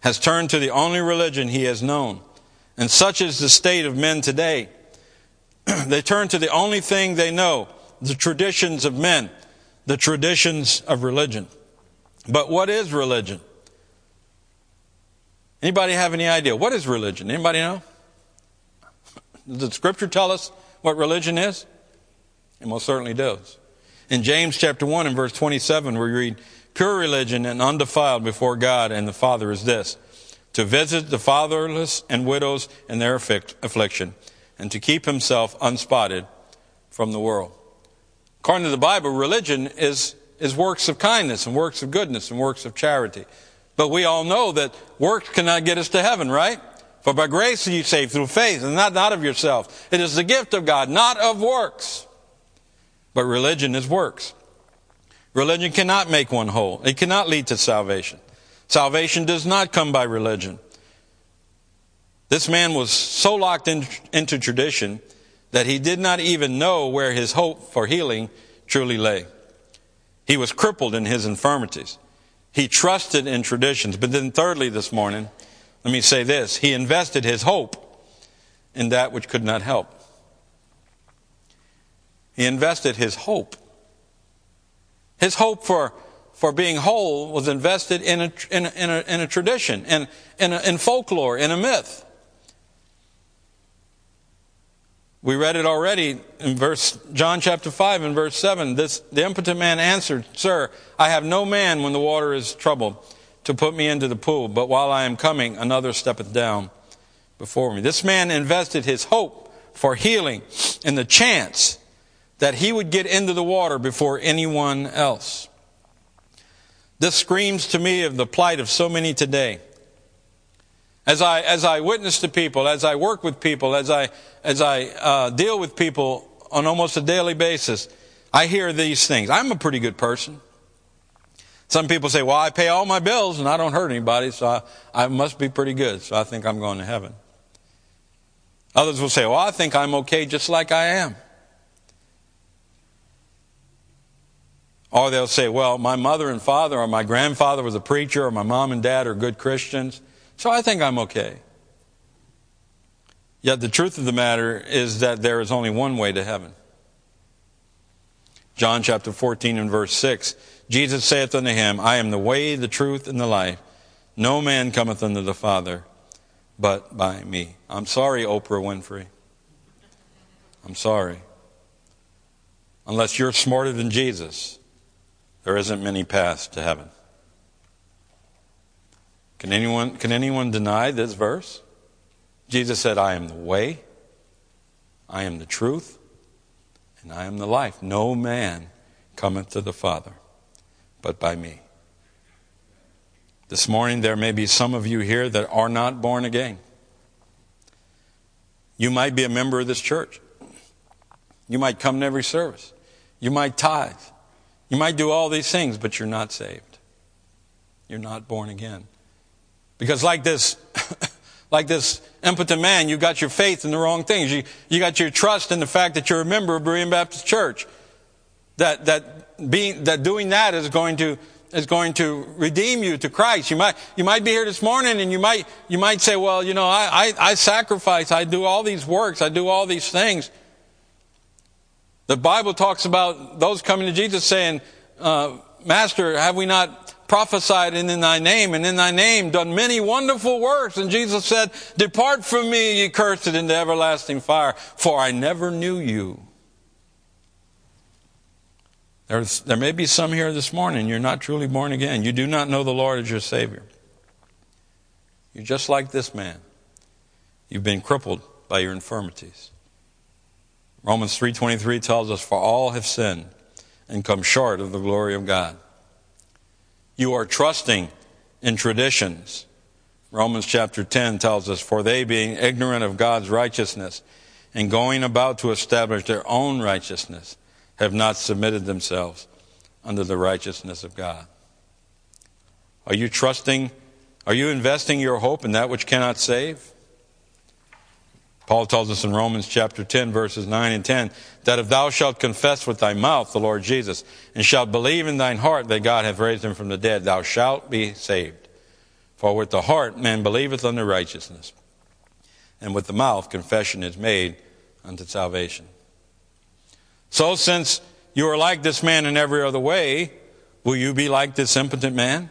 has 0.00 0.18
turned 0.18 0.50
to 0.50 0.58
the 0.58 0.70
only 0.70 1.00
religion 1.00 1.48
he 1.48 1.64
has 1.64 1.82
known. 1.82 2.20
And 2.76 2.90
such 2.90 3.20
is 3.20 3.38
the 3.38 3.48
state 3.48 3.84
of 3.84 3.96
men 3.96 4.20
today. 4.20 4.68
they 5.86 6.02
turn 6.02 6.28
to 6.28 6.38
the 6.38 6.48
only 6.48 6.80
thing 6.80 7.14
they 7.14 7.30
know, 7.30 7.68
the 8.00 8.14
traditions 8.14 8.84
of 8.84 8.96
men, 8.96 9.30
the 9.86 9.96
traditions 9.96 10.80
of 10.82 11.02
religion. 11.02 11.46
But 12.28 12.50
what 12.50 12.70
is 12.70 12.92
religion? 12.92 13.40
Anybody 15.62 15.92
have 15.92 16.14
any 16.14 16.26
idea? 16.26 16.56
What 16.56 16.72
is 16.72 16.86
religion? 16.86 17.30
Anybody 17.30 17.58
know? 17.58 17.82
Does 19.48 19.58
the 19.58 19.70
scripture 19.70 20.08
tell 20.08 20.32
us 20.32 20.50
what 20.80 20.96
religion 20.96 21.36
is? 21.36 21.66
It 22.60 22.66
most 22.66 22.86
certainly 22.86 23.14
does. 23.14 23.58
In 24.08 24.22
James 24.22 24.56
chapter 24.56 24.86
1 24.86 25.06
and 25.06 25.16
verse 25.16 25.32
27, 25.32 25.98
we 25.98 26.10
read, 26.10 26.36
Pure 26.74 26.98
religion 26.98 27.46
and 27.46 27.60
undefiled 27.60 28.24
before 28.24 28.56
God 28.56 28.92
and 28.92 29.06
the 29.06 29.12
Father 29.12 29.50
is 29.50 29.64
this, 29.64 29.96
to 30.52 30.64
visit 30.64 31.10
the 31.10 31.18
fatherless 31.18 32.02
and 32.08 32.26
widows 32.26 32.68
in 32.88 32.98
their 32.98 33.14
affliction, 33.14 34.14
and 34.58 34.70
to 34.72 34.80
keep 34.80 35.04
himself 35.04 35.56
unspotted 35.60 36.26
from 36.90 37.12
the 37.12 37.20
world. 37.20 37.52
According 38.40 38.64
to 38.64 38.70
the 38.70 38.78
Bible, 38.78 39.10
religion 39.10 39.66
is, 39.66 40.14
is 40.38 40.56
works 40.56 40.88
of 40.88 40.98
kindness 40.98 41.46
and 41.46 41.54
works 41.54 41.82
of 41.82 41.90
goodness 41.90 42.30
and 42.30 42.40
works 42.40 42.64
of 42.64 42.74
charity. 42.74 43.26
But 43.76 43.88
we 43.88 44.04
all 44.04 44.24
know 44.24 44.52
that 44.52 44.74
works 44.98 45.28
cannot 45.28 45.64
get 45.64 45.78
us 45.78 45.88
to 45.90 46.02
heaven, 46.02 46.30
right? 46.30 46.60
For 47.02 47.14
by 47.14 47.28
grace 47.28 47.66
are 47.66 47.70
you 47.70 47.82
saved 47.82 48.12
through 48.12 48.26
faith, 48.26 48.62
and 48.62 48.74
not, 48.74 48.92
not 48.92 49.12
of 49.12 49.24
yourself. 49.24 49.88
It 49.90 50.00
is 50.00 50.16
the 50.16 50.24
gift 50.24 50.52
of 50.54 50.66
God, 50.66 50.88
not 50.88 51.18
of 51.18 51.40
works. 51.40 52.06
But 53.14 53.24
religion 53.24 53.74
is 53.74 53.88
works. 53.88 54.34
Religion 55.34 55.72
cannot 55.72 56.10
make 56.10 56.32
one 56.32 56.48
whole. 56.48 56.82
It 56.84 56.96
cannot 56.96 57.28
lead 57.28 57.46
to 57.48 57.56
salvation. 57.56 58.18
Salvation 58.68 59.24
does 59.24 59.46
not 59.46 59.72
come 59.72 59.92
by 59.92 60.02
religion. 60.02 60.58
This 62.28 62.48
man 62.48 62.74
was 62.74 62.90
so 62.90 63.34
locked 63.34 63.68
in, 63.68 63.86
into 64.12 64.38
tradition 64.38 65.00
that 65.50 65.66
he 65.66 65.78
did 65.78 65.98
not 65.98 66.20
even 66.20 66.58
know 66.58 66.88
where 66.88 67.12
his 67.12 67.32
hope 67.32 67.72
for 67.72 67.86
healing 67.86 68.30
truly 68.66 68.96
lay. 68.96 69.26
He 70.26 70.36
was 70.36 70.52
crippled 70.52 70.94
in 70.94 71.06
his 71.06 71.26
infirmities. 71.26 71.98
He 72.52 72.68
trusted 72.68 73.26
in 73.26 73.42
traditions. 73.42 73.96
But 73.96 74.12
then, 74.12 74.30
thirdly, 74.30 74.68
this 74.68 74.92
morning, 74.92 75.28
let 75.84 75.92
me 75.92 76.00
say 76.00 76.22
this 76.22 76.56
he 76.56 76.72
invested 76.72 77.24
his 77.24 77.42
hope 77.42 78.04
in 78.74 78.90
that 78.90 79.12
which 79.12 79.28
could 79.28 79.44
not 79.44 79.62
help. 79.62 79.92
He 82.36 82.46
invested 82.46 82.96
his 82.96 83.14
hope. 83.14 83.56
His 85.20 85.34
hope 85.34 85.64
for, 85.64 85.92
for 86.32 86.50
being 86.50 86.76
whole 86.76 87.30
was 87.30 87.46
invested 87.46 88.00
in 88.00 88.22
a, 88.22 88.32
in 88.50 88.66
a, 88.66 88.70
in 88.70 88.90
a, 88.90 89.04
in 89.06 89.20
a 89.20 89.26
tradition, 89.26 89.84
in, 89.84 90.08
in, 90.38 90.52
in 90.52 90.78
folklore, 90.78 91.36
in 91.36 91.50
a 91.50 91.56
myth. 91.56 92.06
We 95.22 95.36
read 95.36 95.56
it 95.56 95.66
already 95.66 96.18
in 96.38 96.56
verse 96.56 96.98
John 97.12 97.42
chapter 97.42 97.70
5 97.70 98.02
and 98.02 98.14
verse 98.14 98.36
7. 98.36 98.74
This 98.74 99.00
the 99.12 99.22
impotent 99.22 99.58
man 99.58 99.78
answered, 99.78 100.24
"Sir, 100.32 100.70
I 100.98 101.10
have 101.10 101.24
no 101.24 101.44
man 101.44 101.82
when 101.82 101.92
the 101.92 102.00
water 102.00 102.32
is 102.32 102.54
troubled 102.54 102.96
to 103.44 103.52
put 103.52 103.74
me 103.74 103.86
into 103.86 104.08
the 104.08 104.16
pool, 104.16 104.48
but 104.48 104.70
while 104.70 104.90
I 104.90 105.04
am 105.04 105.18
coming 105.18 105.58
another 105.58 105.92
steppeth 105.92 106.32
down 106.32 106.70
before 107.36 107.74
me." 107.74 107.82
This 107.82 108.02
man 108.02 108.30
invested 108.30 108.86
his 108.86 109.04
hope 109.04 109.52
for 109.74 109.94
healing 109.94 110.40
in 110.86 110.94
the 110.94 111.04
chance 111.04 111.76
that 112.40 112.54
he 112.54 112.72
would 112.72 112.90
get 112.90 113.06
into 113.06 113.32
the 113.32 113.44
water 113.44 113.78
before 113.78 114.18
anyone 114.20 114.86
else. 114.86 115.48
This 116.98 117.14
screams 117.14 117.68
to 117.68 117.78
me 117.78 118.02
of 118.02 118.16
the 118.16 118.26
plight 118.26 118.60
of 118.60 118.68
so 118.68 118.88
many 118.88 119.14
today. 119.14 119.60
As 121.06 121.22
I, 121.22 121.40
as 121.40 121.64
I 121.64 121.80
witness 121.80 122.20
to 122.20 122.28
people, 122.28 122.68
as 122.68 122.84
I 122.84 122.96
work 122.96 123.24
with 123.24 123.40
people, 123.40 123.74
as 123.74 123.90
I, 123.90 124.08
as 124.44 124.60
I 124.60 124.84
uh, 124.84 125.30
deal 125.30 125.58
with 125.58 125.76
people 125.76 126.28
on 126.50 126.66
almost 126.66 126.96
a 126.96 127.00
daily 127.00 127.34
basis, 127.34 127.88
I 128.32 128.46
hear 128.46 128.72
these 128.72 129.06
things. 129.06 129.30
I'm 129.30 129.50
a 129.50 129.56
pretty 129.56 129.78
good 129.78 129.96
person. 129.96 130.40
Some 131.68 131.88
people 131.88 132.10
say, 132.10 132.22
well, 132.22 132.36
I 132.36 132.50
pay 132.50 132.68
all 132.68 132.84
my 132.84 132.98
bills 132.98 133.38
and 133.38 133.48
I 133.48 133.56
don't 133.56 133.72
hurt 133.72 133.90
anybody, 133.90 134.30
so 134.30 134.46
I, 134.46 134.62
I 134.92 135.08
must 135.08 135.38
be 135.38 135.48
pretty 135.48 135.74
good, 135.74 136.02
so 136.02 136.16
I 136.16 136.24
think 136.24 136.44
I'm 136.44 136.58
going 136.58 136.78
to 136.78 136.84
heaven. 136.84 137.14
Others 138.74 139.00
will 139.00 139.08
say, 139.08 139.26
well, 139.26 139.38
I 139.38 139.50
think 139.50 139.74
I'm 139.74 139.94
okay 139.96 140.26
just 140.26 140.48
like 140.48 140.72
I 140.72 140.86
am. 140.86 141.16
Or 144.90 145.10
they'll 145.10 145.26
say, 145.26 145.48
well, 145.48 145.78
my 145.78 145.96
mother 145.96 146.28
and 146.28 146.42
father 146.42 146.78
or 146.78 146.88
my 146.88 147.04
grandfather 147.04 147.62
was 147.62 147.74
a 147.74 147.80
preacher 147.80 148.24
or 148.24 148.30
my 148.30 148.42
mom 148.42 148.72
and 148.72 148.82
dad 148.82 149.06
are 149.06 149.14
good 149.14 149.38
Christians. 149.38 150.00
So 150.36 150.50
I 150.50 150.62
think 150.62 150.82
I'm 150.82 150.98
okay. 151.00 151.38
Yet 153.42 153.60
the 153.60 153.68
truth 153.68 153.98
of 153.98 154.04
the 154.04 154.12
matter 154.12 154.58
is 154.58 155.00
that 155.00 155.22
there 155.22 155.40
is 155.40 155.52
only 155.52 155.70
one 155.70 155.96
way 155.96 156.12
to 156.12 156.24
heaven. 156.24 156.52
John 158.56 158.82
chapter 158.82 159.12
14 159.12 159.58
and 159.58 159.70
verse 159.70 159.92
6 159.94 160.34
Jesus 160.68 161.04
saith 161.04 161.34
unto 161.34 161.50
him, 161.50 161.80
I 161.80 161.96
am 161.96 162.10
the 162.10 162.18
way, 162.18 162.54
the 162.54 162.68
truth, 162.68 163.08
and 163.08 163.18
the 163.18 163.26
life. 163.26 163.60
No 164.16 164.40
man 164.40 164.70
cometh 164.70 165.02
unto 165.02 165.20
the 165.20 165.34
Father 165.34 165.84
but 166.60 166.96
by 166.96 167.24
me. 167.24 167.56
I'm 167.68 167.86
sorry, 167.86 168.22
Oprah 168.22 168.62
Winfrey. 168.62 169.06
I'm 170.64 170.74
sorry. 170.74 171.20
Unless 172.86 173.18
you're 173.18 173.32
smarter 173.32 173.72
than 173.72 173.90
Jesus, 173.90 174.59
there 175.50 175.56
isn't 175.56 175.82
many 175.82 176.04
paths 176.04 176.46
to 176.46 176.62
heaven. 176.62 176.88
Can 179.40 179.52
anyone, 179.52 179.96
can 179.96 180.12
anyone 180.12 180.52
deny 180.52 180.92
this 180.92 181.14
verse? 181.14 181.60
Jesus 182.48 182.78
said, 182.78 182.98
I 182.98 183.14
am 183.14 183.26
the 183.26 183.34
way, 183.34 183.80
I 185.08 185.24
am 185.24 185.40
the 185.40 185.46
truth, 185.46 185.98
and 187.02 187.12
I 187.12 187.24
am 187.24 187.38
the 187.38 187.48
life. 187.48 187.82
No 187.82 188.14
man 188.14 188.68
cometh 189.16 189.48
to 189.48 189.60
the 189.60 189.72
Father 189.72 190.12
but 191.02 191.18
by 191.18 191.34
me. 191.34 191.58
This 193.48 193.68
morning, 193.68 194.02
there 194.02 194.14
may 194.14 194.30
be 194.30 194.46
some 194.46 194.72
of 194.72 194.86
you 194.86 195.00
here 195.00 195.28
that 195.28 195.50
are 195.50 195.68
not 195.68 196.00
born 196.00 196.24
again. 196.24 196.60
You 198.76 198.92
might 198.92 199.16
be 199.16 199.24
a 199.24 199.28
member 199.28 199.58
of 199.58 199.66
this 199.66 199.80
church. 199.80 200.20
You 201.48 201.58
might 201.58 201.80
come 201.80 201.98
to 201.98 202.06
every 202.06 202.22
service. 202.22 202.72
You 203.18 203.32
might 203.32 203.56
tithe. 203.56 203.96
You 204.70 204.76
might 204.76 204.96
do 204.96 205.10
all 205.10 205.28
these 205.28 205.50
things, 205.50 205.76
but 205.76 205.98
you're 205.98 206.08
not 206.08 206.32
saved. 206.32 206.78
You're 207.88 207.98
not 207.98 208.28
born 208.28 208.48
again. 208.48 208.86
Because 209.78 210.04
like 210.04 210.22
this, 210.22 210.56
like 211.50 211.66
this 211.66 212.00
impotent 212.22 212.62
man, 212.62 212.88
you 212.88 212.96
got 212.96 213.20
your 213.20 213.30
faith 213.30 213.64
in 213.64 213.72
the 213.72 213.78
wrong 213.78 214.04
things. 214.04 214.32
You, 214.32 214.44
you 214.68 214.78
got 214.78 215.00
your 215.00 215.10
trust 215.10 215.50
in 215.50 215.58
the 215.58 215.66
fact 215.66 215.96
that 215.96 216.08
you're 216.08 216.20
a 216.20 216.24
member 216.24 216.54
of 216.54 216.62
Berean 216.62 216.88
Baptist 216.88 217.26
Church. 217.26 217.66
That, 218.58 218.86
that 218.86 219.50
being, 219.50 219.84
that 219.84 220.04
doing 220.04 220.28
that 220.28 220.54
is 220.54 220.68
going 220.68 220.98
to, 220.98 221.18
is 221.52 221.66
going 221.66 221.94
to 221.94 222.26
redeem 222.36 222.84
you 222.84 222.96
to 222.98 223.10
Christ. 223.10 223.50
You 223.50 223.56
might, 223.56 223.74
you 223.96 224.04
might 224.04 224.22
be 224.22 224.30
here 224.30 224.44
this 224.44 224.62
morning 224.62 225.00
and 225.00 225.10
you 225.10 225.18
might, 225.18 225.48
you 225.66 225.78
might 225.78 226.00
say, 226.00 226.14
well, 226.14 226.44
you 226.44 226.54
know, 226.54 226.66
I, 226.66 226.88
I, 226.92 227.30
I 227.30 227.34
sacrifice, 227.34 228.12
I 228.12 228.22
do 228.22 228.44
all 228.44 228.62
these 228.62 228.86
works, 228.86 229.20
I 229.20 229.30
do 229.30 229.48
all 229.48 229.66
these 229.66 229.90
things. 229.90 230.30
The 232.10 232.16
Bible 232.16 232.54
talks 232.54 232.86
about 232.86 233.38
those 233.38 233.62
coming 233.62 233.86
to 233.86 233.92
Jesus 233.92 234.24
saying, 234.24 234.62
uh, 234.98 235.36
Master, 235.64 236.18
have 236.18 236.34
we 236.34 236.44
not 236.44 237.06
prophesied 237.06 237.74
in 237.74 238.00
thy 238.00 238.18
name, 238.18 238.52
and 238.52 238.66
in 238.66 238.74
thy 238.74 238.90
name 238.90 239.30
done 239.30 239.54
many 239.54 239.78
wonderful 239.78 240.40
works. 240.40 240.76
And 240.76 240.90
Jesus 240.90 241.24
said, 241.24 241.52
Depart 241.76 242.24
from 242.24 242.50
me, 242.50 242.82
ye 242.82 242.88
cursed, 242.88 243.28
into 243.28 243.54
everlasting 243.54 244.18
fire, 244.18 244.54
for 244.56 244.98
I 244.98 245.12
never 245.12 245.52
knew 245.52 245.78
you. 245.78 246.20
There's, 249.06 249.38
there 249.42 249.56
may 249.56 249.70
be 249.70 249.86
some 249.86 250.12
here 250.12 250.32
this 250.32 250.52
morning, 250.52 250.88
you're 250.88 250.98
not 250.98 251.20
truly 251.20 251.46
born 251.46 251.70
again. 251.70 252.02
You 252.02 252.10
do 252.10 252.26
not 252.26 252.48
know 252.48 252.64
the 252.64 252.74
Lord 252.74 252.98
as 252.98 253.08
your 253.08 253.20
Savior. 253.20 253.62
You're 255.32 255.44
just 255.44 255.68
like 255.68 255.92
this 255.92 256.12
man. 256.12 256.38
You've 257.48 257.62
been 257.62 257.80
crippled 257.80 258.20
by 258.48 258.58
your 258.58 258.72
infirmities. 258.72 259.52
Romans 260.82 261.16
3:23 261.16 261.80
tells 261.80 262.10
us 262.10 262.20
for 262.20 262.38
all 262.38 262.70
have 262.70 262.86
sinned 262.86 263.26
and 263.88 264.04
come 264.04 264.22
short 264.22 264.60
of 264.60 264.72
the 264.72 264.78
glory 264.78 265.14
of 265.14 265.26
God. 265.26 265.56
You 266.96 267.12
are 267.14 267.26
trusting 267.26 267.90
in 268.40 268.56
traditions. 268.56 269.46
Romans 270.10 270.46
chapter 270.46 270.82
10 270.82 271.18
tells 271.18 271.48
us, 271.48 271.60
For 271.60 271.82
they, 271.82 272.04
being 272.04 272.32
ignorant 272.32 272.82
of 272.82 272.96
God's 272.96 273.30
righteousness 273.30 274.02
and 274.54 274.70
going 274.70 275.04
about 275.04 275.38
to 275.38 275.52
establish 275.52 276.04
their 276.04 276.26
own 276.28 276.60
righteousness, 276.60 277.36
have 277.76 277.92
not 277.92 278.16
submitted 278.16 278.64
themselves 278.64 279.28
under 279.84 280.04
the 280.04 280.16
righteousness 280.16 280.82
of 280.84 280.94
God. 280.94 281.26
Are 282.86 282.94
you 282.94 283.08
trusting? 283.08 283.70
Are 284.26 284.34
you 284.34 284.48
investing 284.48 285.00
your 285.00 285.18
hope 285.18 285.44
in 285.44 285.52
that 285.52 285.68
which 285.68 285.86
cannot 285.86 286.18
save? 286.18 286.72
Paul 288.50 288.66
tells 288.66 288.90
us 288.90 289.04
in 289.04 289.12
Romans 289.12 289.46
chapter 289.46 289.84
10, 289.84 290.10
verses 290.10 290.44
9 290.44 290.72
and 290.72 290.84
10, 290.84 291.12
that 291.44 291.60
if 291.60 291.68
thou 291.68 291.88
shalt 291.88 292.18
confess 292.18 292.66
with 292.66 292.80
thy 292.80 292.94
mouth 292.94 293.32
the 293.32 293.38
Lord 293.38 293.62
Jesus, 293.62 294.02
and 294.34 294.44
shalt 294.44 294.72
believe 294.72 295.06
in 295.06 295.18
thine 295.18 295.36
heart 295.36 295.68
that 295.68 295.84
God 295.84 296.04
hath 296.04 296.18
raised 296.18 296.44
him 296.44 296.56
from 296.56 296.68
the 296.68 296.76
dead, 296.76 297.04
thou 297.04 297.22
shalt 297.22 297.70
be 297.70 297.94
saved. 297.94 298.48
For 299.14 299.36
with 299.36 299.50
the 299.50 299.60
heart 299.60 299.96
man 299.96 300.24
believeth 300.24 300.64
unto 300.64 300.82
righteousness, 300.82 301.52
and 302.60 302.74
with 302.74 302.88
the 302.88 302.92
mouth 302.92 303.30
confession 303.30 303.84
is 303.84 303.96
made 303.96 304.34
unto 304.84 305.04
salvation. 305.04 305.68
So 307.10 307.36
since 307.36 307.80
you 308.14 308.26
are 308.26 308.36
like 308.36 308.64
this 308.64 308.82
man 308.82 309.06
in 309.06 309.16
every 309.16 309.44
other 309.44 309.60
way, 309.60 310.10
will 310.64 310.74
you 310.74 310.92
be 310.92 311.08
like 311.08 311.36
this 311.36 311.56
impotent 311.56 311.94
man? 311.94 312.30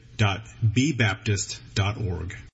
www.bbaptist.org. 0.21 2.50